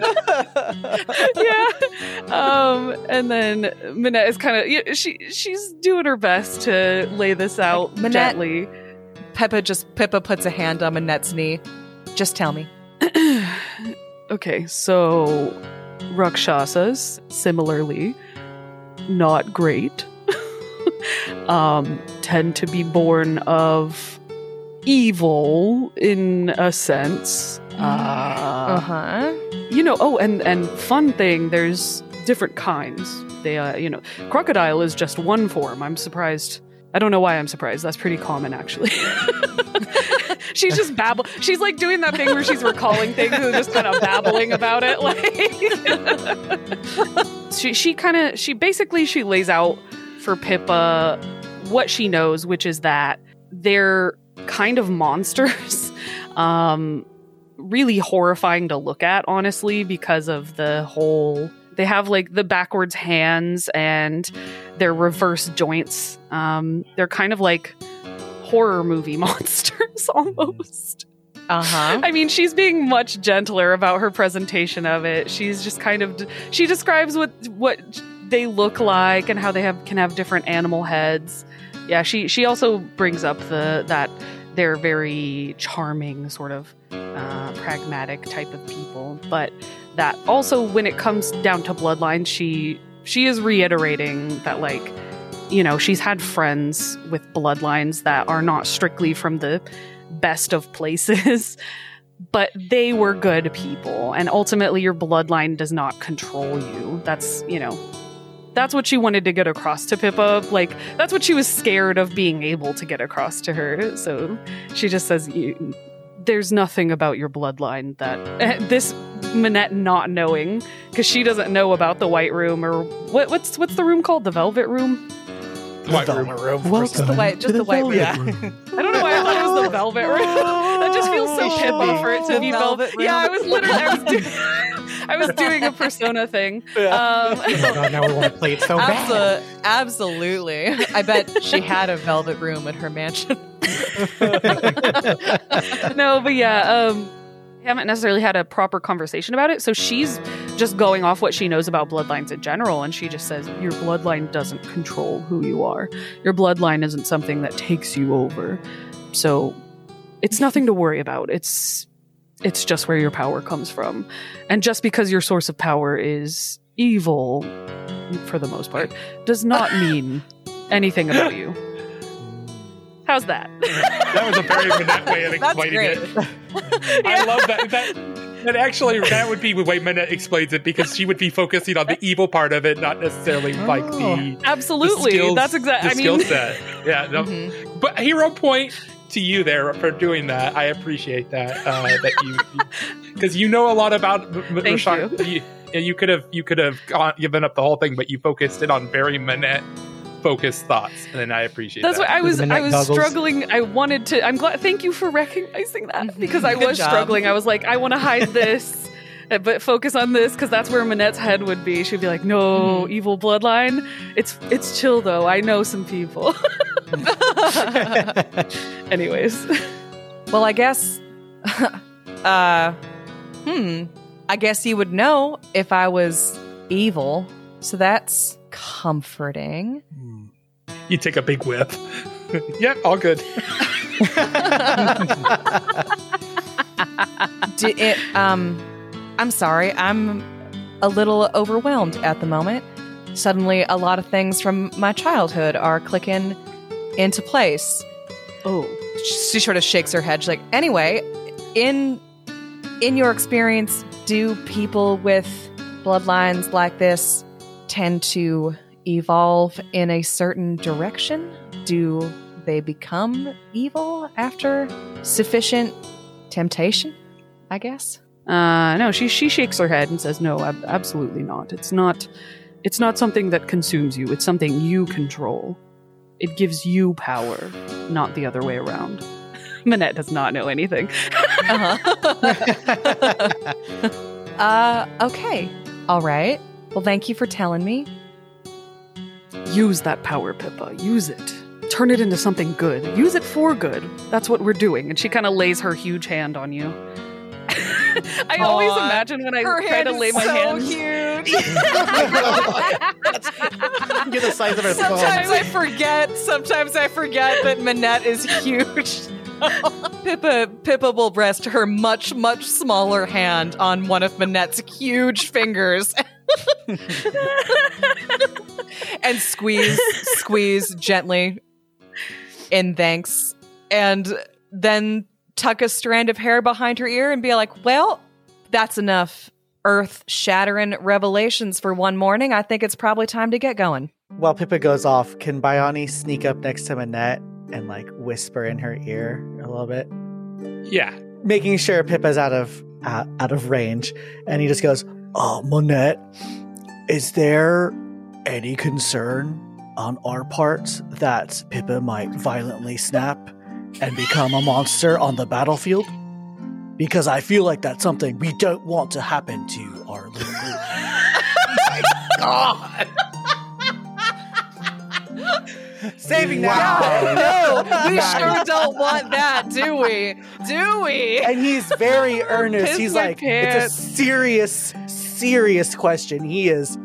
yeah. 1.35 2.35
Um, 2.35 2.95
and 3.09 3.29
then 3.29 3.73
Minette 4.01 4.27
is 4.29 4.37
kind 4.37 4.57
of 4.57 4.67
yeah, 4.67 4.93
she 4.93 5.17
she's 5.29 5.73
doing 5.81 6.05
her 6.05 6.17
best 6.17 6.61
to 6.61 7.07
lay 7.11 7.33
this 7.33 7.59
out 7.59 7.95
Minette- 7.97 8.11
gently. 8.13 8.67
Pippa 9.35 9.61
just 9.61 9.93
Pippa 9.95 10.21
puts 10.21 10.45
a 10.45 10.49
hand 10.49 10.81
on 10.81 10.93
Minette's 10.93 11.33
knee. 11.33 11.59
Just 12.15 12.35
tell 12.35 12.53
me. 12.53 12.67
okay, 14.31 14.65
so 14.67 15.51
Rakshasas, 16.11 17.19
similarly, 17.29 18.15
not 19.09 19.53
great. 19.53 20.05
um, 21.47 21.99
tend 22.21 22.55
to 22.57 22.67
be 22.67 22.83
born 22.83 23.39
of 23.39 24.19
evil 24.85 25.91
in 25.97 26.49
a 26.57 26.71
sense. 26.71 27.59
Uh, 27.73 28.79
huh. 28.79 29.33
you 29.71 29.81
know 29.81 29.97
oh 29.99 30.15
and 30.17 30.43
and 30.43 30.69
fun 30.69 31.11
thing 31.13 31.49
there's 31.49 32.01
different 32.25 32.55
kinds 32.55 33.23
they 33.41 33.57
uh 33.57 33.75
you 33.75 33.89
know 33.89 33.99
crocodile 34.29 34.79
is 34.81 34.93
just 34.93 35.17
one 35.17 35.49
form 35.49 35.81
i'm 35.81 35.97
surprised 35.97 36.61
i 36.93 36.99
don't 36.99 37.09
know 37.09 37.19
why 37.19 37.35
i'm 37.37 37.47
surprised 37.47 37.83
that's 37.83 37.97
pretty 37.97 38.15
common 38.15 38.53
actually 38.53 38.91
she's 40.53 40.75
just 40.75 40.95
babble 40.95 41.25
she's 41.39 41.59
like 41.59 41.77
doing 41.77 42.01
that 42.01 42.15
thing 42.15 42.27
where 42.27 42.43
she's 42.43 42.63
recalling 42.63 43.13
things 43.13 43.33
and 43.33 43.53
just 43.53 43.71
kind 43.71 43.87
of 43.87 43.99
babbling 44.01 44.51
about 44.51 44.83
it 44.83 44.99
like 45.01 45.23
she 47.53 47.73
she 47.73 47.93
kind 47.93 48.17
of 48.17 48.39
she 48.39 48.53
basically 48.53 49.05
she 49.05 49.23
lays 49.23 49.49
out 49.49 49.77
for 50.19 50.35
pippa 50.35 51.17
what 51.69 51.89
she 51.89 52.07
knows 52.07 52.45
which 52.45 52.65
is 52.65 52.81
that 52.81 53.19
they're 53.51 54.13
kind 54.47 54.77
of 54.77 54.89
monsters 54.89 55.91
um 56.35 57.05
really 57.63 57.97
horrifying 57.97 58.67
to 58.69 58.77
look 58.77 59.03
at, 59.03 59.25
honestly, 59.27 59.83
because 59.83 60.27
of 60.27 60.55
the 60.55 60.83
whole. 60.83 61.49
They 61.75 61.85
have 61.85 62.07
like 62.07 62.31
the 62.31 62.43
backwards 62.43 62.93
hands 62.93 63.67
and 63.73 64.29
their 64.77 64.93
reverse 64.93 65.49
joints. 65.55 66.19
Um, 66.29 66.85
they're 66.95 67.07
kind 67.07 67.33
of 67.33 67.39
like 67.39 67.75
horror 68.53 68.83
movie 68.83 69.17
monsters 69.25 70.09
almost. 70.09 71.07
Uh 71.49 71.63
huh. 71.63 72.01
I 72.03 72.11
mean, 72.11 72.29
she's 72.29 72.53
being 72.53 72.87
much 72.87 73.19
gentler 73.19 73.73
about 73.73 73.99
her 73.99 74.11
presentation 74.11 74.85
of 74.85 75.05
it. 75.05 75.29
She's 75.29 75.63
just 75.63 75.79
kind 75.79 76.03
of 76.03 76.25
she 76.51 76.67
describes 76.67 77.17
what 77.17 77.31
what 77.49 77.81
they 78.29 78.45
look 78.45 78.79
like 78.79 79.27
and 79.27 79.39
how 79.39 79.51
they 79.51 79.63
have 79.63 79.83
can 79.85 79.97
have 79.97 80.15
different 80.15 80.47
animal 80.47 80.83
heads. 80.83 81.45
Yeah, 81.87 82.03
she 82.03 82.27
she 82.27 82.45
also 82.45 82.77
brings 82.77 83.23
up 83.23 83.39
the 83.49 83.83
that 83.87 84.11
they're 84.53 84.75
very 84.75 85.55
charming, 85.57 86.29
sort 86.29 86.51
of 86.51 86.75
uh, 86.91 87.51
pragmatic 87.53 88.21
type 88.21 88.53
of 88.53 88.65
people, 88.67 89.19
but 89.31 89.51
that 89.95 90.15
also 90.27 90.61
when 90.61 90.85
it 90.85 90.97
comes 90.97 91.31
down 91.41 91.63
to 91.63 91.73
bloodline, 91.73 92.25
she 92.25 92.79
she 93.03 93.25
is 93.25 93.41
reiterating 93.41 94.37
that 94.43 94.61
like 94.61 94.93
you 95.49 95.63
know 95.63 95.77
she's 95.77 95.99
had 95.99 96.21
friends 96.21 96.97
with 97.09 97.21
bloodlines 97.33 98.03
that 98.03 98.27
are 98.27 98.41
not 98.41 98.67
strictly 98.67 99.13
from 99.13 99.39
the 99.39 99.61
best 100.11 100.53
of 100.53 100.71
places 100.73 101.57
but 102.31 102.51
they 102.55 102.93
were 102.93 103.13
good 103.13 103.51
people. 103.53 104.13
And 104.13 104.29
ultimately 104.29 104.81
your 104.81 104.93
bloodline 104.93 105.57
does 105.57 105.71
not 105.71 105.99
control 105.99 106.61
you. 106.61 107.01
That's 107.03 107.43
you 107.47 107.59
know 107.59 107.77
that's 108.53 108.73
what 108.73 108.85
she 108.85 108.97
wanted 108.97 109.25
to 109.25 109.33
get 109.33 109.47
across 109.47 109.85
to 109.87 109.97
pippa. 109.97 110.45
Like 110.51 110.71
that's 110.97 111.11
what 111.11 111.23
she 111.23 111.33
was 111.33 111.47
scared 111.47 111.97
of 111.97 112.13
being 112.15 112.43
able 112.43 112.73
to 112.75 112.85
get 112.85 113.01
across 113.01 113.41
to 113.41 113.53
her. 113.53 113.95
So 113.97 114.37
she 114.75 114.89
just 114.89 115.07
says 115.07 115.27
you, 115.29 115.73
there's 116.25 116.51
nothing 116.51 116.91
about 116.91 117.17
your 117.17 117.29
bloodline 117.29 117.97
that 117.97 118.19
eh, 118.41 118.57
this 118.67 118.93
Minette 119.33 119.73
not 119.73 120.09
knowing 120.09 120.61
because 120.89 121.05
she 121.05 121.23
doesn't 121.23 121.51
know 121.51 121.73
about 121.73 121.99
the 121.99 122.07
white 122.07 122.33
room 122.33 122.63
or 122.63 122.83
what, 123.11 123.29
what's 123.29 123.57
what's 123.57 123.75
the 123.75 123.83
room 123.83 124.03
called 124.03 124.23
the 124.23 124.31
velvet 124.31 124.67
room 124.67 125.07
The 125.85 125.91
White 125.91 126.07
room. 126.07 126.25
Velvet 126.27 126.41
room. 126.43 126.63
Welcome 126.71 126.87
Just 126.87 127.07
the 127.07 127.13
white, 127.13 127.35
just 127.39 127.47
to 127.47 127.57
the 127.57 127.63
white 127.63 127.83
room. 127.83 127.93
Yeah. 127.93 128.11
I 128.77 128.81
don't 128.81 128.93
know 128.93 129.01
why 129.01 129.17
I 129.19 129.23
thought 129.23 129.37
it 129.37 129.51
was 129.53 129.63
the 129.65 129.69
velvet 129.69 130.07
room. 130.07 130.17
that 130.79 130.91
just 130.93 131.09
feels 131.11 131.29
so 131.37 131.45
It 131.45 131.59
should 131.59 131.99
for 132.01 132.13
it 132.13 132.25
to 132.27 132.33
The 132.35 132.39
be 132.39 132.51
velvet 132.51 132.91
velvet. 132.91 133.03
Yeah, 133.03 133.17
I 133.17 133.27
was 133.27 133.43
literally 133.45 133.73
I 133.81 133.95
was 133.95 134.03
doing 134.03 134.23
I 135.09 135.17
was 135.17 135.29
doing 135.35 135.63
a 135.63 135.71
persona 135.71 136.27
thing. 136.27 136.63
Yeah. 136.77 136.95
Um, 136.95 137.39
Oh 137.45 137.73
God, 137.73 137.91
now 137.91 138.05
we 138.07 138.13
want 138.13 138.31
to 138.33 138.39
play 138.39 138.53
it 138.53 138.61
so 138.61 138.77
bad. 138.77 139.43
Absolutely. 139.63 140.67
I 140.67 141.01
bet 141.01 141.43
she 141.43 141.61
had 141.61 141.89
a 141.89 141.97
velvet 141.97 142.37
room 142.39 142.67
at 142.67 142.75
her 142.75 142.89
mansion. 142.89 143.37
no, 145.95 146.19
but 146.21 146.33
yeah, 146.33 146.61
um, 146.89 147.09
haven't 147.63 147.87
necessarily 147.87 148.21
had 148.21 148.35
a 148.35 148.43
proper 148.43 148.79
conversation 148.79 149.33
about 149.33 149.49
it. 149.49 149.61
So 149.61 149.73
she's 149.73 150.19
just 150.57 150.77
going 150.77 151.03
off 151.03 151.21
what 151.21 151.33
she 151.33 151.47
knows 151.47 151.67
about 151.67 151.89
bloodlines 151.89 152.31
in 152.31 152.41
general, 152.41 152.83
and 152.83 152.93
she 152.93 153.07
just 153.07 153.27
says 153.27 153.47
your 153.61 153.71
bloodline 153.71 154.31
doesn't 154.31 154.63
control 154.63 155.21
who 155.21 155.45
you 155.45 155.63
are. 155.63 155.89
Your 156.23 156.33
bloodline 156.33 156.83
isn't 156.83 157.05
something 157.07 157.41
that 157.41 157.55
takes 157.57 157.95
you 157.95 158.13
over. 158.13 158.59
So 159.11 159.53
it's 160.21 160.39
nothing 160.39 160.65
to 160.65 160.73
worry 160.73 160.99
about. 160.99 161.29
It's 161.29 161.87
it's 162.43 162.65
just 162.65 162.87
where 162.87 162.97
your 162.97 163.11
power 163.11 163.41
comes 163.41 163.69
from. 163.69 164.05
And 164.49 164.61
just 164.63 164.83
because 164.83 165.11
your 165.11 165.21
source 165.21 165.49
of 165.49 165.57
power 165.57 165.95
is 165.97 166.59
evil 166.77 167.43
for 168.25 168.37
the 168.39 168.47
most 168.47 168.71
part 168.71 168.91
does 169.25 169.45
not 169.45 169.71
mean 169.79 170.21
anything 170.69 171.09
about 171.09 171.35
you. 171.35 171.53
How's 173.05 173.25
that? 173.25 173.49
That 173.61 174.23
was 174.27 174.37
a 174.37 174.41
very 174.43 174.69
Minette 174.79 175.05
way 175.07 175.23
of 175.25 175.39
That's 175.39 175.43
explaining 175.53 175.73
great. 175.73 175.97
it. 175.97 176.17
I 177.05 177.25
love 177.25 177.41
that. 177.47 177.67
that 177.71 177.97
And 178.47 178.55
actually, 178.57 178.99
that 179.01 179.29
would 179.29 179.41
be 179.41 179.51
the 179.53 179.63
way 179.63 179.79
Minette 179.79 180.09
explains 180.11 180.53
it 180.53 180.63
because 180.63 180.95
she 180.95 181.05
would 181.05 181.17
be 181.17 181.29
focusing 181.29 181.75
on 181.77 181.87
the 181.87 181.97
evil 182.01 182.27
part 182.29 182.53
of 182.53 182.65
it, 182.65 182.77
not 182.77 183.01
necessarily 183.01 183.53
like 183.53 183.83
the 183.91 184.37
the 184.39 184.41
Absolutely. 184.45 185.11
skills- 185.11 185.35
That's 185.35 185.53
exactly. 185.53 185.89
the 185.89 185.95
I 185.95 185.97
skill 185.97 186.17
mean, 186.17 186.27
set. 186.27 186.61
Yeah, 186.85 187.07
no, 187.11 187.23
Mhm. 187.25 187.79
but 187.81 187.99
hero 187.99 188.29
point 188.29 188.73
to 189.13 189.19
you 189.19 189.43
there 189.43 189.73
for 189.73 189.91
doing 189.91 190.27
that. 190.27 190.55
I 190.55 190.65
appreciate 190.65 191.29
that. 191.31 191.65
Uh, 191.65 191.83
that 192.01 192.13
you 192.23 193.13
because 193.13 193.35
you 193.37 193.47
know 193.47 193.71
a 193.71 193.73
lot 193.73 193.93
about 193.93 194.21
M- 194.35 194.43
M- 194.57 194.61
Thank 194.63 194.79
Rashawn. 194.79 195.25
You. 195.25 195.41
yeah, 195.73 195.79
you 195.79 195.93
could 195.95 196.09
have 196.09 196.25
you 196.31 196.43
could 196.43 196.57
have 196.57 196.79
gone, 196.87 197.13
given 197.17 197.43
up 197.43 197.55
the 197.55 197.61
whole 197.61 197.77
thing, 197.77 197.95
but 197.95 198.09
you 198.09 198.19
focused 198.19 198.61
it 198.61 198.69
on 198.71 198.87
very 198.91 199.17
Minette 199.17 199.63
focused 200.21 200.65
thoughts, 200.67 200.93
and 201.13 201.33
I 201.33 201.41
appreciate 201.41 201.83
that's 201.83 201.97
that. 201.97 202.03
what 202.03 202.09
I 202.09 202.21
was. 202.21 202.37
the 202.37 202.47
I 202.53 202.61
was 202.61 202.71
goggles. 202.71 202.97
struggling. 202.97 203.51
I 203.51 203.61
wanted 203.61 204.05
to. 204.07 204.25
I'm 204.25 204.37
glad. 204.37 204.59
Thank 204.61 204.83
you 204.83 204.93
for 204.93 205.09
recognizing 205.09 205.87
that 205.87 206.07
Mhm. 206.07 206.19
because 206.19 206.43
I 206.43 206.53
Good 206.55 206.67
was 206.69 206.77
job. 206.77 206.89
struggling. 206.89 207.27
I 207.27 207.33
was 207.33 207.45
like, 207.45 207.65
I 207.65 207.77
want 207.77 207.93
to 207.93 207.99
hide 207.99 208.29
this. 208.29 208.89
uh, 209.31 209.37
But 209.37 209.61
focus 209.61 209.95
on 209.95 210.13
this 210.13 210.33
because 210.33 210.49
that's 210.49 210.69
where 210.69 210.83
Minette's 210.83 211.17
head 211.17 211.43
would 211.43 211.63
be. 211.65 211.83
She'd 211.83 212.01
be 212.01 212.07
like, 212.07 212.23
"No, 212.23 212.87
evil 212.89 213.17
bloodline. 213.17 213.87
It's 214.15 214.37
it's 214.49 214.79
chill 214.79 215.01
though. 215.01 215.27
I 215.27 215.41
know 215.41 215.63
some 215.63 215.85
people." 215.85 216.33
Anyways, 218.91 219.45
well, 220.31 220.43
I 220.43 220.51
guess. 220.51 220.99
uh, 222.23 222.71
hmm. 223.45 223.83
I 224.29 224.35
guess 224.37 224.65
you 224.65 224.77
would 224.77 224.93
know 224.93 225.39
if 225.53 225.71
I 225.71 225.87
was 225.89 226.39
evil. 226.69 227.27
So 227.59 227.77
that's 227.77 228.37
comforting. 228.51 229.81
Hmm. 229.93 230.25
you 230.89 230.97
take 230.97 231.15
a 231.15 231.21
big 231.21 231.45
whip. 231.45 231.71
yeah, 232.59 232.73
all 232.83 232.97
good. 232.97 233.19
Do 237.57 237.67
it, 237.77 237.97
um, 238.15 238.59
I'm 239.19 239.31
sorry. 239.31 239.71
I'm 239.73 240.23
a 240.81 240.89
little 240.89 241.29
overwhelmed 241.33 241.95
at 241.97 242.19
the 242.19 242.25
moment. 242.25 242.63
Suddenly, 243.17 243.63
a 243.69 243.77
lot 243.77 243.99
of 243.99 244.05
things 244.07 244.41
from 244.41 244.71
my 244.77 244.91
childhood 244.91 245.55
are 245.55 245.79
clicking 245.79 246.35
into 246.97 247.21
place. 247.21 247.83
oh, 248.45 248.67
She 249.31 249.39
sort 249.39 249.57
of 249.57 249.63
shakes 249.63 249.91
her 249.91 250.01
head. 250.01 250.23
She's 250.23 250.27
like, 250.27 250.41
"Anyway, 250.51 251.01
in 251.55 251.99
in 252.81 252.97
your 252.97 253.11
experience, 253.11 253.85
do 254.05 254.35
people 254.45 254.97
with 254.97 255.27
bloodlines 255.83 256.51
like 256.51 256.77
this 256.79 257.23
tend 257.67 258.03
to 258.03 258.55
evolve 258.87 259.59
in 259.71 259.89
a 259.89 260.01
certain 260.01 260.55
direction? 260.57 261.31
Do 261.65 262.11
they 262.45 262.59
become 262.59 263.33
evil 263.53 264.09
after 264.17 264.67
sufficient 265.03 265.73
temptation? 266.29 266.93
I 267.49 267.57
guess." 267.59 267.99
Uh, 268.27 268.77
no, 268.77 268.91
she 268.91 269.07
she 269.07 269.27
shakes 269.29 269.57
her 269.57 269.67
head 269.67 269.89
and 269.89 269.99
says, 269.99 270.21
"No, 270.21 270.39
ab- 270.43 270.63
absolutely 270.65 271.23
not. 271.23 271.51
It's 271.51 271.71
not. 271.71 272.07
It's 272.63 272.79
not 272.79 272.97
something 272.97 273.31
that 273.31 273.47
consumes 273.47 273.97
you. 273.97 274.07
It's 274.07 274.23
something 274.23 274.61
you 274.61 274.85
control. 274.85 275.57
It 276.19 276.37
gives 276.37 276.65
you 276.65 276.93
power, 276.93 277.51
not 277.89 278.15
the 278.15 278.25
other 278.25 278.41
way 278.41 278.57
around." 278.57 279.05
Minette 279.65 279.95
does 279.95 280.11
not 280.11 280.33
know 280.33 280.47
anything. 280.47 280.89
Uh-huh. 281.49 281.77
uh, 284.37 284.85
okay. 285.01 285.49
All 285.89 286.01
right. 286.01 286.39
Well, 286.73 286.83
thank 286.83 287.09
you 287.09 287.15
for 287.15 287.25
telling 287.25 287.63
me. 287.63 287.85
Use 289.47 289.81
that 289.81 290.03
power, 290.03 290.33
Pippa. 290.33 290.75
Use 290.79 291.09
it. 291.09 291.33
Turn 291.69 291.91
it 291.91 291.99
into 291.99 292.17
something 292.17 292.53
good. 292.53 292.97
Use 292.97 293.15
it 293.15 293.23
for 293.23 293.55
good. 293.55 293.83
That's 294.09 294.29
what 294.29 294.41
we're 294.41 294.53
doing. 294.53 294.89
And 294.89 294.97
she 294.97 295.09
kind 295.09 295.25
of 295.25 295.33
lays 295.33 295.59
her 295.61 295.73
huge 295.73 296.05
hand 296.07 296.37
on 296.37 296.51
you. 296.51 296.73
I 298.29 298.37
always 298.41 298.71
imagine 298.71 299.23
when 299.23 299.35
I 299.35 299.43
Her 299.43 299.61
try 299.61 299.83
to 299.83 299.91
lay 299.91 300.07
is 300.09 300.15
my 300.15 300.23
so 300.23 300.33
hand. 300.33 300.63
huge. 300.63 301.33
You're 304.13 304.21
the 304.21 304.31
size 304.31 304.57
of 304.57 304.63
her 304.63 304.73
phone. 304.73 304.97
Sometimes 304.97 305.29
I 305.29 305.43
forget. 305.43 306.15
Sometimes 306.17 306.75
I 306.75 306.87
forget 306.87 307.43
that 307.43 307.61
Minette 307.61 308.05
is 308.05 308.25
huge. 308.43 309.01
Pippa 310.03 310.47
Pippa 310.63 310.91
will 310.91 311.11
rest 311.11 311.45
her 311.45 311.65
much 311.65 312.13
much 312.13 312.45
smaller 312.45 313.05
hand 313.05 313.55
on 313.57 313.87
one 313.87 314.03
of 314.03 314.17
Minette's 314.17 314.61
huge 314.77 315.29
fingers. 315.31 315.93
and 319.03 319.17
squeeze 319.19 319.79
squeeze 320.17 320.73
gently 320.75 321.39
in 322.51 322.75
thanks 322.75 323.35
and 323.69 324.13
then 324.51 325.05
tuck 325.35 325.61
a 325.61 325.69
strand 325.69 326.09
of 326.09 326.17
hair 326.17 326.41
behind 326.41 326.79
her 326.79 326.87
ear 326.87 327.11
and 327.11 327.21
be 327.21 327.35
like, 327.35 327.65
"Well, 327.65 327.99
that's 328.51 328.77
enough 328.77 329.29
earth-shattering 329.65 330.75
revelations 330.81 331.59
for 331.59 331.73
one 331.73 331.97
morning. 331.97 332.33
I 332.33 332.41
think 332.41 332.63
it's 332.63 332.75
probably 332.75 333.05
time 333.07 333.31
to 333.31 333.39
get 333.39 333.57
going." 333.57 333.91
While 334.17 334.35
Pippa 334.35 334.59
goes 334.59 334.85
off, 334.85 335.17
can 335.19 335.41
Biani 335.41 335.89
sneak 335.89 336.25
up 336.25 336.37
next 336.37 336.63
to 336.63 336.75
Minette 336.75 337.19
and 337.51 337.67
like 337.67 337.87
whisper 337.93 338.43
in 338.45 338.59
her 338.59 338.77
ear 338.85 339.23
a 339.43 339.49
little 339.49 339.67
bit, 339.67 339.87
Yeah, 340.71 340.93
making 341.23 341.57
sure 341.57 341.83
Pippa's 341.83 342.17
out 342.17 342.33
of 342.33 342.63
uh, 342.85 343.05
out 343.19 343.31
of 343.31 343.49
range? 343.49 343.93
And 344.27 344.41
he 344.41 344.47
just 344.47 344.61
goes, 344.61 344.85
"Oh, 345.15 345.41
Minette, 345.43 345.99
is 346.89 347.13
there 347.13 347.73
any 348.25 348.55
concern 348.55 349.39
on 349.77 349.97
our 350.05 350.23
part 350.25 350.81
that 350.99 351.43
Pippa 351.49 351.81
might 351.81 352.09
violently 352.11 352.77
snap 352.77 353.31
and 353.81 353.95
become 353.95 354.33
a 354.33 354.41
monster 354.41 354.97
on 354.99 355.15
the 355.15 355.25
battlefield? 355.25 355.85
Because 356.77 357.07
I 357.07 357.21
feel 357.21 357.43
like 357.43 357.61
that's 357.61 357.83
something 357.83 358.17
we 358.19 358.33
don't 358.33 358.65
want 358.65 358.91
to 358.91 359.01
happen 359.01 359.47
to 359.47 359.85
our 359.87 360.09
little 360.09 360.27
group." 360.27 360.33
My 361.69 361.81
God. 362.19 362.87
Saving 365.97 366.41
Wow. 366.41 367.13
No, 367.15 367.89
we 367.89 367.99
sure 368.01 368.43
don't 368.45 368.77
want 368.77 369.11
that, 369.11 369.49
do 369.49 369.75
we? 369.75 370.15
Do 370.47 370.81
we? 370.81 371.19
and 371.19 371.39
he's 371.39 371.65
very 371.77 372.21
earnest. 372.23 372.65
Piss 372.65 372.77
He's 372.77 372.93
like, 372.93 373.19
pants. 373.19 373.77
it's 373.77 373.77
a 373.77 373.81
serious, 373.95 374.73
serious 374.87 375.75
question. 375.75 376.23
He 376.23 376.49
is 376.49 376.77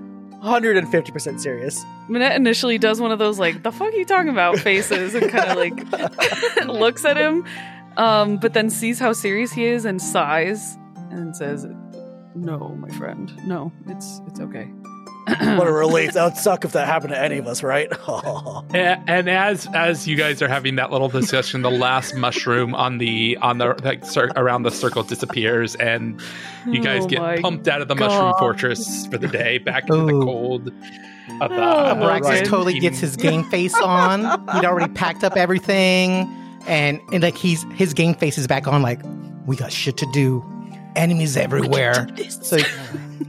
150% 0.42 1.40
serious. 1.40 1.84
Minette 2.08 2.36
initially 2.36 2.78
does 2.78 3.00
one 3.00 3.10
of 3.10 3.18
those 3.18 3.38
like 3.38 3.62
the 3.62 3.72
fuck 3.72 3.92
are 3.92 3.96
you 3.96 4.04
talking 4.04 4.30
about 4.30 4.58
faces 4.58 5.14
and 5.14 5.30
kind 5.30 5.50
of 5.50 5.56
like 5.56 6.66
looks 6.66 7.04
at 7.04 7.16
him, 7.16 7.44
um, 7.96 8.36
but 8.36 8.54
then 8.54 8.70
sees 8.70 8.98
how 8.98 9.12
serious 9.12 9.52
he 9.52 9.64
is 9.64 9.84
and 9.84 10.00
sighs 10.00 10.78
and 11.10 11.36
says, 11.36 11.66
"No, 12.34 12.68
my 12.78 12.88
friend, 12.90 13.32
no, 13.46 13.72
it's 13.88 14.20
it's 14.28 14.40
okay." 14.40 14.70
What 15.28 15.66
a 15.66 15.72
relief. 15.72 16.12
That 16.12 16.24
would 16.24 16.36
suck 16.36 16.64
if 16.64 16.72
that 16.72 16.86
happened 16.86 17.10
to 17.12 17.18
any 17.18 17.38
of 17.38 17.46
us, 17.46 17.62
right? 17.62 17.92
and, 18.74 19.02
and 19.08 19.28
as 19.28 19.66
as 19.74 20.06
you 20.06 20.16
guys 20.16 20.40
are 20.42 20.48
having 20.48 20.76
that 20.76 20.90
little 20.90 21.08
discussion, 21.08 21.62
the 21.62 21.70
last 21.70 22.14
mushroom 22.14 22.74
on 22.74 22.98
the 22.98 23.36
on 23.42 23.58
the 23.58 23.78
like, 23.84 24.04
cir- 24.04 24.32
around 24.36 24.62
the 24.62 24.70
circle 24.70 25.02
disappears, 25.02 25.74
and 25.76 26.20
you 26.66 26.82
guys 26.82 27.04
Oh 27.04 27.08
get 27.08 27.40
pumped 27.42 27.68
out 27.68 27.82
of 27.82 27.88
the 27.88 27.94
mushroom 27.94 28.34
fortress 28.38 29.06
for 29.06 29.18
the 29.18 29.28
day, 29.28 29.58
back 29.58 29.84
into 29.88 30.06
the 30.06 30.14
Ooh. 30.14 30.24
cold 30.24 30.68
of 30.68 31.50
the. 31.50 31.56
Oh, 31.56 31.84
of 31.84 31.98
the 31.98 32.04
Abraxas 32.04 32.22
right. 32.24 32.44
totally 32.44 32.78
gets 32.80 32.98
his 32.98 33.16
game 33.16 33.44
face 33.44 33.74
on. 33.74 34.20
He'd 34.54 34.64
already 34.64 34.92
packed 34.92 35.24
up 35.24 35.36
everything, 35.36 36.28
and 36.66 37.00
and 37.12 37.22
like 37.22 37.36
he's 37.36 37.64
his 37.74 37.92
game 37.94 38.14
face 38.14 38.38
is 38.38 38.46
back 38.46 38.66
on. 38.66 38.82
Like 38.82 39.00
we 39.46 39.56
got 39.56 39.72
shit 39.72 39.96
to 39.98 40.06
do, 40.12 40.44
enemies 40.98 41.36
everywhere. 41.36 42.08
So 42.28 42.58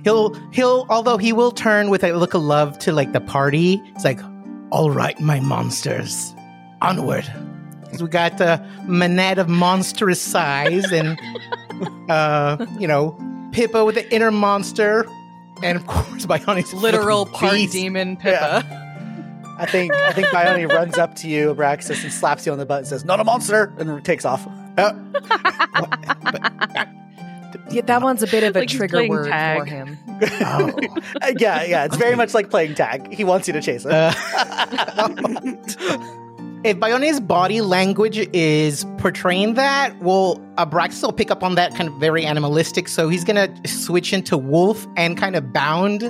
he'll 0.03 0.34
he'll 0.51 0.86
although 0.89 1.17
he 1.17 1.32
will 1.32 1.51
turn 1.51 1.89
with 1.89 2.03
a 2.03 2.12
look 2.13 2.34
of 2.34 2.41
love 2.41 2.77
to 2.79 2.91
like 2.91 3.13
the 3.13 3.21
party. 3.21 3.82
It's 3.95 4.03
like, 4.03 4.19
all 4.71 4.91
right, 4.91 5.19
my 5.19 5.39
monsters, 5.39 6.34
onward. 6.82 7.32
we 8.01 8.08
got 8.08 8.38
the 8.38 8.63
Minette 8.88 9.38
of 9.39 9.47
monstrous 9.47 10.21
size, 10.21 10.91
and 10.91 11.17
uh, 12.10 12.65
you 12.79 12.88
know 12.88 13.17
Pippa 13.51 13.86
with 13.86 13.95
the 13.95 14.13
inner 14.13 14.32
monster, 14.32 15.05
and 15.63 15.77
of 15.77 15.88
course 15.88 16.25
Bioni's 16.25 16.73
Literal 16.73 17.25
part 17.25 17.53
beast. 17.53 17.73
demon 17.73 18.17
Pippa. 18.17 18.63
I 19.60 19.65
think 19.65 19.91
I 19.93 20.13
think 20.13 20.27
Bioni 20.27 20.69
runs 20.73 20.97
up 20.97 21.15
to 21.15 21.27
you, 21.27 21.53
Abraxas, 21.53 22.01
and 22.03 22.13
slaps 22.13 22.45
you 22.45 22.51
on 22.53 22.58
the 22.58 22.65
butt 22.65 22.79
and 22.79 22.88
says, 22.88 23.03
Not 23.03 23.19
a 23.19 23.25
monster! 23.25 23.73
and 23.77 24.03
takes 24.05 24.23
off. 24.23 24.47
Uh, 24.77 24.93
Yeah, 27.71 27.82
that 27.82 28.01
one's 28.01 28.23
a 28.23 28.27
bit 28.27 28.43
of 28.43 28.55
a 28.55 28.60
Like 28.60 28.69
trigger 28.69 29.08
word 29.08 29.29
tag. 29.29 29.60
for 29.60 29.65
him. 29.65 29.97
oh. 30.41 30.73
Yeah, 31.38 31.63
yeah, 31.63 31.86
it's 31.86 31.95
very 31.97 32.15
much 32.15 32.34
like 32.34 32.49
playing 32.49 32.75
tag. 32.75 33.13
He 33.13 33.23
wants 33.23 33.47
you 33.47 33.53
to 33.53 33.62
chase 33.62 33.86
him. 33.86 33.91
Uh, 33.93 34.12
if 36.63 36.77
Bione's 36.77 37.19
body 37.19 37.62
language 37.62 38.17
is 38.34 38.86
portraying 38.97 39.53
that, 39.55 39.97
well, 39.99 40.38
Abraxas 40.58 41.01
will 41.03 41.13
pick 41.13 41.32
up 41.32 41.43
on 41.43 41.55
that 41.55 41.75
kind 41.75 41.89
of 41.89 41.95
very 41.95 42.25
animalistic. 42.25 42.88
So 42.88 43.10
he's 43.10 43.23
gonna 43.23 43.49
switch 43.67 44.13
into 44.13 44.38
wolf 44.38 44.86
and 44.97 45.17
kind 45.17 45.36
of 45.36 45.53
bound 45.53 46.03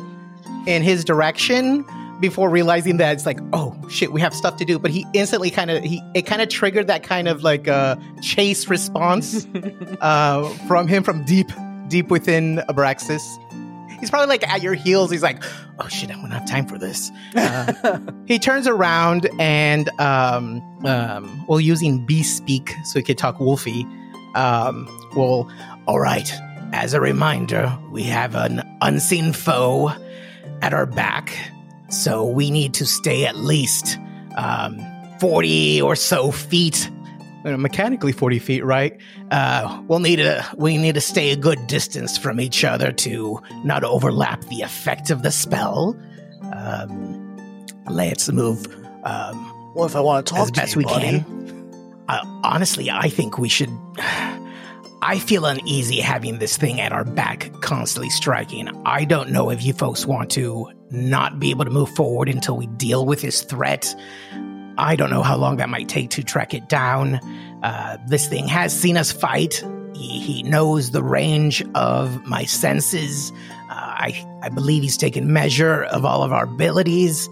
in 0.65 0.81
his 0.83 1.05
direction 1.05 1.85
before 2.19 2.49
realizing 2.49 2.97
that 2.97 3.13
it's 3.13 3.25
like, 3.25 3.39
oh 3.53 3.75
shit, 3.89 4.11
we 4.11 4.21
have 4.21 4.33
stuff 4.33 4.57
to 4.57 4.65
do. 4.65 4.79
But 4.79 4.91
he 4.91 5.05
instantly 5.13 5.49
kind 5.49 5.71
of 5.71 5.83
he 5.83 6.01
it 6.13 6.23
kind 6.23 6.41
of 6.41 6.49
triggered 6.49 6.87
that 6.87 7.03
kind 7.03 7.27
of 7.27 7.43
like 7.43 7.67
uh, 7.67 7.95
chase 8.21 8.67
response 8.67 9.47
uh, 10.01 10.49
from 10.67 10.87
him 10.87 11.03
from 11.03 11.23
deep 11.25 11.51
deep 11.87 12.09
within 12.09 12.61
Abraxas. 12.69 13.21
He's 13.99 14.09
probably 14.09 14.27
like 14.27 14.47
at 14.47 14.61
your 14.61 14.75
heels. 14.75 15.11
He's 15.11 15.23
like, 15.23 15.43
"Oh 15.79 15.87
shit, 15.89 16.09
I 16.09 16.13
don't 16.13 16.31
have 16.31 16.47
time 16.47 16.67
for 16.67 16.77
this." 16.77 17.11
Uh, 17.35 17.99
he 18.25 18.39
turns 18.39 18.65
around 18.65 19.29
and, 19.39 19.89
um, 19.99 20.61
um, 20.85 21.45
well, 21.47 21.59
using 21.59 22.05
beast 22.05 22.37
speak 22.37 22.73
so 22.85 22.99
he 22.99 23.03
could 23.03 23.17
talk 23.17 23.39
Wolfie. 23.41 23.85
Um, 24.35 24.87
well, 25.15 25.51
all 25.85 25.99
right. 25.99 26.31
As 26.71 26.93
a 26.93 27.01
reminder, 27.01 27.77
we 27.91 28.03
have 28.03 28.35
an 28.35 28.61
unseen 28.81 29.33
foe 29.33 29.91
at 30.61 30.73
our 30.73 30.85
back, 30.85 31.35
so 31.89 32.25
we 32.25 32.51
need 32.51 32.73
to 32.75 32.85
stay 32.85 33.25
at 33.25 33.35
least 33.37 33.97
um, 34.37 34.79
forty 35.19 35.81
or 35.81 35.95
so 35.95 36.31
feet. 36.31 36.89
Uh, 37.45 37.55
mechanically 37.55 38.11
40 38.11 38.37
feet 38.39 38.65
right? 38.65 38.99
Uh, 39.31 39.81
we'll 39.87 39.99
need 39.99 40.17
to 40.17 40.45
we 40.57 40.77
need 40.77 40.95
to 40.95 41.01
stay 41.01 41.31
a 41.31 41.37
good 41.37 41.67
distance 41.67 42.17
from 42.17 42.41
each 42.41 42.65
other 42.65 42.91
to 42.91 43.39
not 43.63 43.85
overlap 43.85 44.41
the 44.49 44.61
effect 44.61 45.09
of 45.09 45.23
the 45.23 45.31
spell. 45.31 45.97
Um, 46.53 47.37
let's 47.89 48.29
move 48.29 48.67
um, 49.05 49.73
well, 49.73 49.85
if 49.85 49.95
I 49.95 50.01
want 50.01 50.27
to 50.27 50.33
talk 50.33 50.41
as 50.41 50.51
to 50.51 50.53
best 50.61 50.75
you, 50.75 50.79
we 50.79 50.83
buddy, 50.83 51.05
can. 51.05 52.03
Uh, 52.09 52.19
honestly 52.43 52.89
i 52.91 53.07
think 53.07 53.37
we 53.37 53.47
should 53.47 53.69
i 55.01 55.19
feel 55.19 55.45
uneasy 55.45 55.99
having 55.99 56.39
this 56.39 56.57
thing 56.57 56.79
at 56.79 56.91
our 56.91 57.03
back 57.03 57.51
constantly 57.61 58.09
striking 58.09 58.69
i 58.85 59.05
don't 59.05 59.29
know 59.29 59.49
if 59.49 59.63
you 59.63 59.73
folks 59.73 60.05
want 60.05 60.29
to 60.29 60.69
not 60.91 61.39
be 61.39 61.51
able 61.51 61.65
to 61.65 61.71
move 61.71 61.89
forward 61.95 62.27
until 62.27 62.57
we 62.57 62.67
deal 62.67 63.05
with 63.05 63.21
this 63.21 63.43
threat 63.43 63.95
I 64.79 64.95
don't 64.95 65.09
know 65.09 65.23
how 65.23 65.35
long 65.35 65.57
that 65.57 65.67
might 65.67 65.89
take 65.89 66.09
to 66.11 66.23
track 66.23 66.53
it 66.53 66.69
down. 66.69 67.15
Uh, 67.61 67.97
this 68.07 68.29
thing 68.29 68.47
has 68.47 68.73
seen 68.73 68.95
us 68.95 69.11
fight. 69.11 69.61
He, 69.93 70.19
he 70.19 70.43
knows 70.43 70.91
the 70.91 71.03
range 71.03 71.61
of 71.75 72.25
my 72.25 72.45
senses. 72.45 73.33
Uh, 73.69 73.73
I, 73.73 74.39
I 74.41 74.47
believe 74.47 74.81
he's 74.81 74.95
taken 74.95 75.33
measure 75.33 75.83
of 75.83 76.05
all 76.05 76.23
of 76.23 76.31
our 76.31 76.45
abilities. 76.45 77.29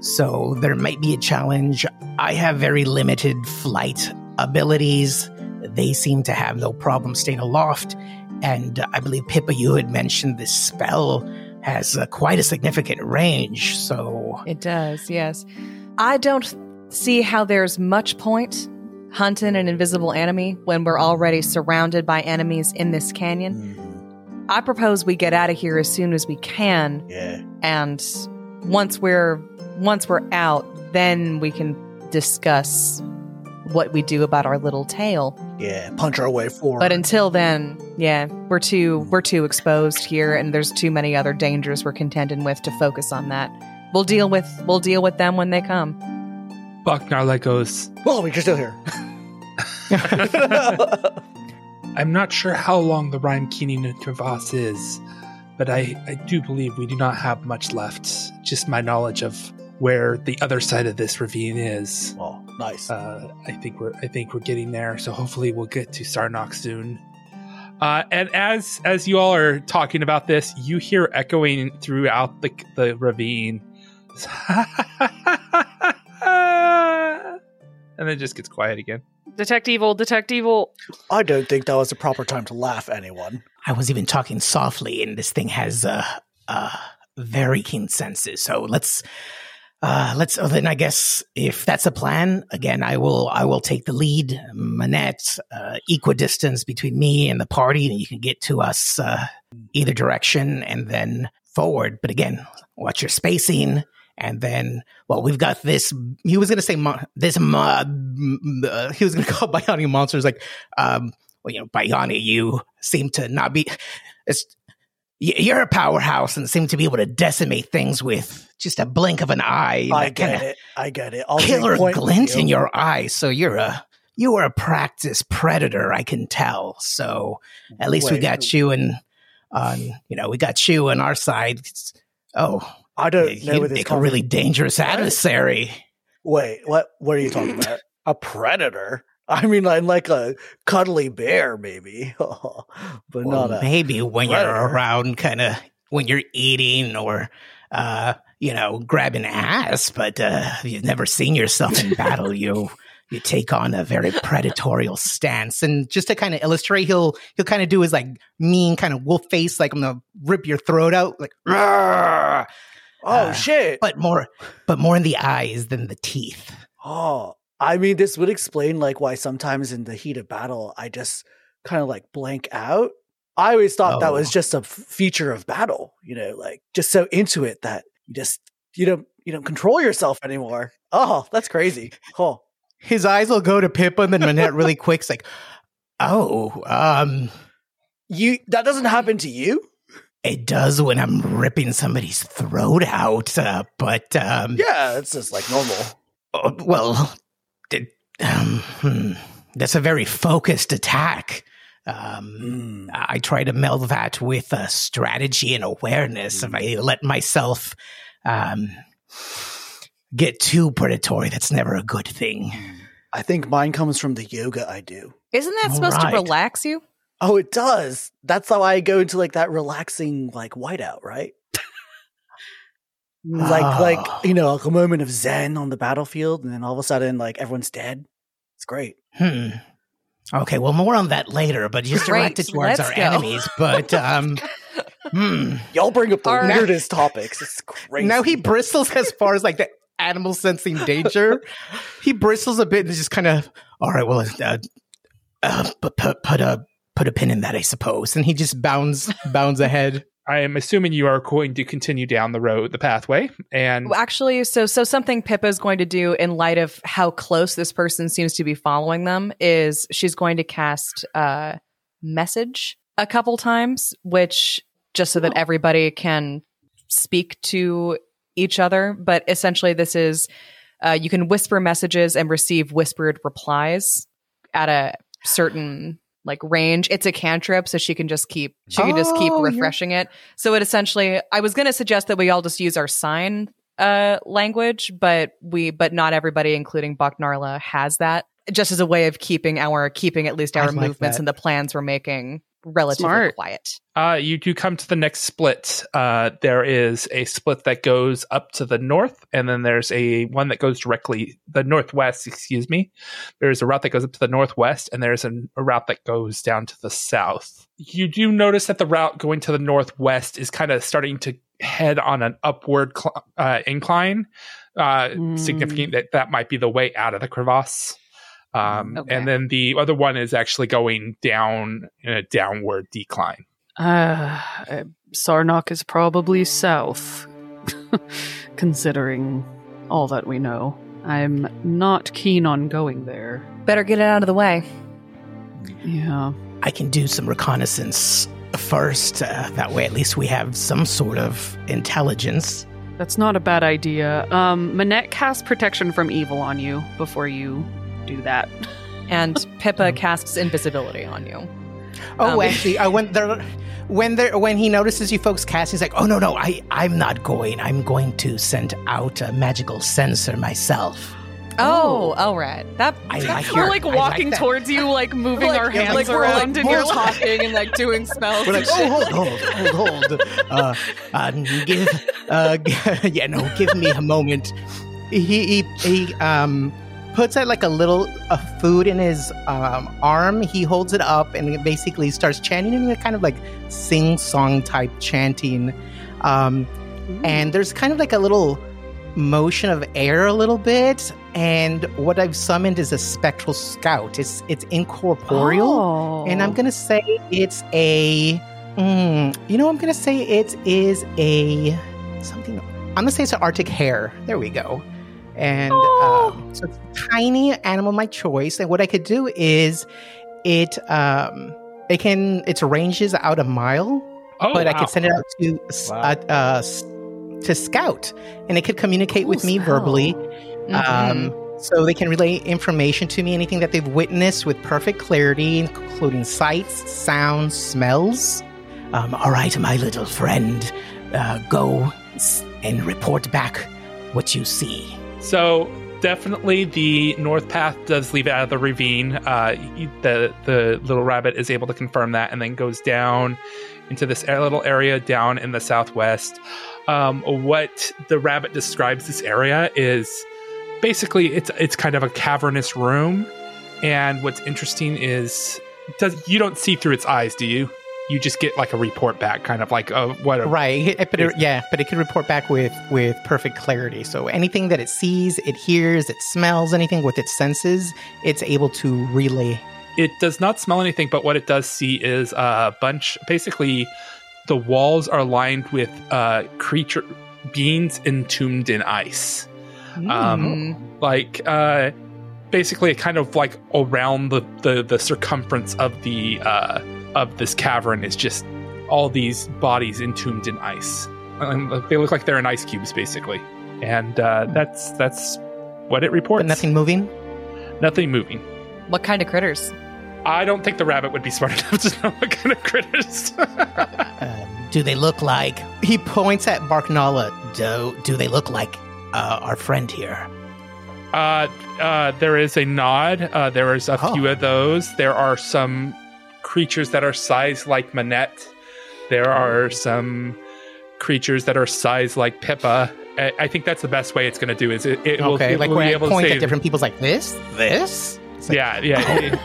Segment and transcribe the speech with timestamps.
[0.00, 1.86] So there might be a challenge.
[2.18, 5.30] I have very limited flight abilities.
[5.62, 7.96] They seem to have no problem staying aloft.
[8.42, 11.20] And I believe Pippa, you had mentioned this spell
[11.62, 13.76] has uh, quite a significant range.
[13.76, 15.44] So It does, yes.
[15.98, 16.56] I don't
[16.88, 18.68] see how there's much point
[19.12, 23.76] hunting an invisible enemy when we're already surrounded by enemies in this canyon.
[23.76, 24.46] Mhm.
[24.48, 28.02] I propose we get out of here as soon as we can, yeah, and
[28.64, 29.40] once we're
[29.78, 31.76] once we're out, then we can
[32.10, 33.02] discuss
[33.72, 35.36] what we do about our little tail.
[35.60, 36.80] Yeah, punch our way forward.
[36.80, 41.32] But until then, yeah, we're too we're too exposed here, and there's too many other
[41.32, 43.50] dangers we're contending with to focus on that.
[43.92, 45.94] We'll deal with we'll deal with them when they come.
[46.86, 48.74] Bucknarla goes, Well, we're still here.
[51.96, 55.00] I'm not sure how long the Rimekeening Crevasse is,
[55.58, 58.08] but I, I do believe we do not have much left.
[58.42, 62.14] Just my knowledge of where the other side of this ravine is.
[62.18, 62.90] oh, nice.
[62.90, 64.96] Uh, I think we're I think we're getting there.
[64.98, 67.00] So hopefully we'll get to Sarnock soon.
[67.80, 72.50] uh, and as as you all are talking about this, you hear echoing throughout the
[72.76, 73.60] the ravine,
[76.20, 77.40] and
[77.98, 79.02] then it just gets quiet again.
[79.36, 80.72] Detect evil, detect evil.
[81.10, 83.42] I don't think that was the proper time to laugh, anyone.
[83.66, 86.04] I was even talking softly, and this thing has uh,
[86.48, 86.76] uh,
[87.16, 88.42] very keen senses.
[88.42, 89.02] So let's,
[89.82, 90.36] uh, let's.
[90.36, 93.28] Oh, then I guess if that's a plan, again, I will.
[93.28, 94.38] I will take the lead.
[94.52, 99.26] Minette, uh, equidistance between me and the party, and you can get to us uh,
[99.72, 101.98] either direction, and then forward.
[102.02, 103.82] But again, watch your spacing.
[104.18, 105.94] And then, well, we've got this.
[106.24, 106.76] He was going to say
[107.16, 107.38] this.
[107.38, 110.42] Mo- uh, he was going to call Bionic monsters like,
[110.76, 111.10] um,
[111.42, 113.66] well, you know, Bayani, you seem to not be.
[114.26, 114.44] It's
[115.20, 119.20] you're a powerhouse and seem to be able to decimate things with just a blink
[119.20, 119.90] of an eye.
[119.92, 120.56] I get it.
[120.76, 121.26] I get it.
[121.28, 122.40] I'll Killer glint you.
[122.40, 123.06] in your eye.
[123.08, 123.84] So you're a
[124.16, 125.92] you are a practice predator.
[125.92, 126.76] I can tell.
[126.80, 127.40] So
[127.78, 128.94] at least we Wait, got you and
[129.52, 129.78] on.
[130.08, 131.58] You know, we got you on our side.
[131.60, 131.92] It's-
[132.34, 132.60] oh,
[132.96, 135.70] I don't know you make a really dangerous adversary.
[136.24, 136.88] Wait, what?
[136.98, 137.80] What are you talking about?
[138.06, 139.04] a predator?
[139.32, 140.34] I mean, I'm like a
[140.66, 142.66] cuddly bear, maybe, but
[143.12, 143.62] Well, not a.
[143.62, 145.56] maybe when you're around, kind of
[145.88, 147.30] when you're eating or,
[147.70, 149.90] uh, you know, grabbing ass.
[149.90, 152.32] But uh, you've never seen yourself in battle.
[152.34, 152.70] You
[153.10, 157.44] you take on a very predatorial stance, and just to kind of illustrate, he'll he'll
[157.44, 158.08] kind of do his like
[158.40, 161.32] mean kind of wolf face, like I'm gonna rip your throat out, like.
[163.02, 163.80] Oh uh, shit!
[163.80, 164.26] But more,
[164.66, 166.54] but more in the eyes than the teeth.
[166.84, 170.88] Oh, I mean, this would explain like why sometimes in the heat of battle, I
[170.88, 171.26] just
[171.64, 172.90] kind of like blank out.
[173.36, 174.32] I always thought that was Oh.
[174.32, 178.14] just a f- feature of battle, you know, like just so into it that you
[178.14, 178.40] just
[178.74, 180.72] you don't you don't control yourself anymore.
[180.92, 181.92] Oh, that's crazy.
[182.18, 182.40] Oh,
[182.78, 185.24] His eyes will go to Pippa, and then Minette really quick's like,
[186.00, 187.30] "Oh, um."
[188.08, 189.62] you that doesn't happen to you?
[190.24, 195.48] It does when I'm ripping somebody's throat out, uh, but um, Yeah, it's just like
[195.50, 195.76] normal.
[196.34, 197.14] uh, well,
[198.20, 199.12] um, hmm,
[199.54, 201.44] that's a very focused attack.
[201.86, 202.90] Um, Mm.
[202.92, 206.42] I try to meld that with a strategy and awareness.
[206.42, 207.74] If I let myself
[208.24, 208.70] um,
[210.14, 212.52] get too predatory, that's never a good thing.
[213.12, 215.14] I think mine comes from the yoga I do.
[215.32, 216.10] Isn't that All supposed right.
[216.10, 216.82] to relax you?
[217.20, 218.12] Oh, it does.
[218.24, 221.32] That's how I go into like that relaxing like whiteout, right?
[223.24, 223.82] Like Oh.
[223.82, 226.78] like you know, like a moment of zen on the battlefield, and then all of
[226.78, 228.04] a sudden, like everyone's dead.
[228.56, 228.96] It's great.
[229.14, 229.48] Hmm.
[230.32, 233.02] Okay, well, more on that later, but just Great, directed towards let's our go.
[233.02, 233.48] enemies.
[233.58, 234.36] But um,
[235.10, 235.56] hmm.
[235.74, 237.42] Y'all bring up the Our- weirdest topics.
[237.42, 238.06] It's crazy.
[238.06, 239.68] now he bristles as far as like the
[239.98, 241.42] animal sensing danger.
[242.02, 243.50] he bristles a bit and just kind of,
[243.80, 244.58] all right, well, uh,
[245.42, 246.64] uh, put, put, put a
[246.94, 248.14] put a pin in that, I suppose.
[248.14, 250.04] And he just bounds bounds ahead.
[250.30, 253.98] I am assuming you are going to continue down the road, the pathway, and Well,
[253.98, 257.72] Actually, so so something Pippa is going to do in light of how close this
[257.72, 261.54] person seems to be following them is she's going to cast uh
[262.00, 264.60] message a couple times, which
[264.94, 266.42] just so that everybody can
[266.86, 267.98] speak to
[268.36, 268.96] each other.
[268.96, 270.28] But essentially, this is
[270.80, 274.06] uh, you can whisper messages and receive whispered replies
[274.54, 275.98] at a certain
[276.30, 276.86] like range.
[276.90, 280.08] It's a cantrip, so she can just keep she can just keep Oh, refreshing it.
[280.36, 283.50] So it essentially, I was going to suggest that we all just use our sign
[283.78, 288.26] uh, language, but we, but not everybody, including Baknarla, has that.
[288.52, 291.18] Just as a way of keeping our keeping at least our like movements that.
[291.18, 293.34] and the plans we're making relatively Smart.
[293.36, 293.80] quiet.
[293.96, 295.82] Uh, you do come to the next split.
[295.92, 300.24] Uh, there is a split that goes up to the north, and then there's a
[300.26, 302.26] one that goes directly the northwest.
[302.26, 302.90] Excuse me.
[303.40, 306.04] There's a route that goes up to the northwest, and there's a, a route that
[306.04, 307.66] goes down to the south.
[307.76, 311.34] You do notice that the route going to the northwest is kind of starting to
[311.60, 314.26] head on an upward cl- uh, incline,
[314.78, 315.38] uh, Mm.
[315.38, 317.96] significant that that might be the way out of the crevasse.
[318.54, 319.14] Um, Okay.
[319.14, 323.44] And then the other one is actually going down in a downward decline.
[323.78, 324.40] Uh,
[324.70, 324.84] uh,
[325.14, 327.26] Sarnak is probably south,
[328.56, 329.44] considering
[329.90, 330.76] all that we know.
[331.04, 333.46] I'm not keen on going there.
[333.64, 334.64] Better get it out of the way.
[335.84, 336.32] Yeah.
[336.62, 339.22] I can do some reconnaissance first.
[339.22, 342.66] Uh, that way, at least we have some sort of intelligence.
[342.98, 344.30] That's not a bad idea.
[344.30, 347.64] Um, Minette casts protection from evil on you before you
[348.16, 348.48] do that.
[349.08, 351.48] And Pippa casts invisibility on you.
[352.18, 353.42] Oh, Um, actually, uh, when there,
[353.88, 356.96] when there, when he notices you folks cast, he's like, "Oh no, no, I, I'm
[356.96, 357.60] not going.
[357.60, 361.14] I'm going to send out a magical sensor myself."
[361.58, 362.64] Oh, all right.
[362.78, 365.60] That I that- like We're your- like I like walking towards you, like moving like,
[365.60, 368.46] our hands like around, like, and we're you're talking and like doing spells.
[368.46, 369.40] We're like, oh, hold, hold,
[369.74, 370.22] hold, hold.
[370.50, 370.74] Uh,
[371.12, 371.30] uh,
[371.66, 371.88] give,
[372.30, 372.56] uh,
[373.04, 374.52] yeah, no, give me a moment.
[375.10, 376.72] He, he, he, um,
[377.14, 380.42] puts out like a little uh, food in his um, arm.
[380.42, 383.36] He holds it up and it basically starts chanting in a kind of like
[383.68, 385.72] sing song type chanting.
[386.22, 386.66] Um,
[387.24, 388.58] and there's kind of like a little
[389.16, 391.12] motion of air a little bit.
[391.34, 394.18] And what I've summoned is a spectral scout.
[394.18, 395.68] It's it's incorporeal.
[395.68, 396.26] Oh.
[396.26, 398.40] And I'm gonna say it's a.
[398.76, 401.78] Mm, you know, I'm gonna say it is a
[402.22, 402.58] something.
[402.60, 404.12] I'm gonna say it's an Arctic hare.
[404.26, 404.82] There we go.
[405.36, 406.32] And Oh.
[406.34, 408.58] um, so it's a tiny animal, my choice.
[408.60, 409.86] And what I could do is,
[410.44, 411.54] it um,
[411.88, 414.02] it can its range is out a mile,
[414.40, 414.78] Oh, but I wow.
[414.80, 415.58] could send it out to
[415.90, 416.00] Wow.
[416.00, 416.62] uh, uh,
[417.42, 418.12] to scout,
[418.48, 419.66] and it could communicate with me spell.
[419.80, 420.14] verbally.
[420.68, 420.88] Mhm.
[420.88, 425.58] Um, so they can relay information to me, anything that they've witnessed with perfect clarity,
[425.58, 428.42] including sights, sounds, smells.
[428.94, 430.72] Um, all right, my little friend,
[431.12, 431.92] uh, go
[432.62, 433.58] and report back
[434.14, 434.96] what you see.
[435.20, 439.16] So definitely the north path does leave it out of the ravine.
[439.16, 439.54] Uh,
[440.02, 443.38] the the little rabbit is able to confirm that, and then goes down
[443.90, 446.40] into this little area down in the southwest.
[446.88, 450.24] Um, what the rabbit describes this area is
[450.80, 453.26] basically it's it's kind of a cavernous room,
[453.82, 455.60] and what's interesting is
[455.98, 457.68] does you don't see through its eyes, do you?
[458.10, 461.20] You just get like a report back, kind of like uh, what a Right, but
[461.20, 464.02] it, yeah, but it can report back with with perfect clarity.
[464.04, 467.92] So anything that it sees, it hears, it smells, anything with its senses,
[468.24, 469.60] it's able to relay.
[469.96, 473.18] it does not smell anything, but what it does see is a bunch.
[473.28, 473.86] Basically,
[474.46, 477.04] the walls are lined with uh, creature
[477.52, 479.46] beings entombed in ice.
[480.08, 481.90] Um, like uh,
[482.50, 486.80] basically, kind of like around the, the the circumference of the uh,
[487.14, 488.44] of this cavern is just
[488.88, 491.06] all these bodies entombed in ice.
[491.40, 493.40] Um, they look like they're in ice cubes, basically,
[493.82, 495.38] and uh, that's that's
[495.88, 496.42] what it reports.
[496.42, 497.08] But nothing moving.
[497.80, 498.40] nothing moving.
[498.88, 499.72] what kind of critters?
[500.26, 503.32] I don't think the rabbit would be smart enough to know what kind of critters.
[504.22, 505.58] Um, do they look like?
[505.82, 507.32] He points at Barknala.
[507.54, 508.76] Do do they look like
[509.14, 510.28] uh, our friend here?
[511.14, 511.48] uh,
[511.80, 513.22] uh, there is a nod.
[513.32, 514.12] Uh, there is a Oh.
[514.12, 514.94] few of those.
[514.96, 515.94] There are some
[516.54, 518.38] creatures that are sized like Minette.
[519.08, 520.36] There are some
[520.98, 522.92] creatures that are sized like Pippa.
[523.18, 524.70] I, I think that's the best way it's going to do.
[524.70, 524.98] Is it?
[525.06, 526.98] it will, Okay, it like will when be I able point at different people's like
[526.98, 528.18] this, this.
[528.48, 529.38] Like, Yeah, yeah.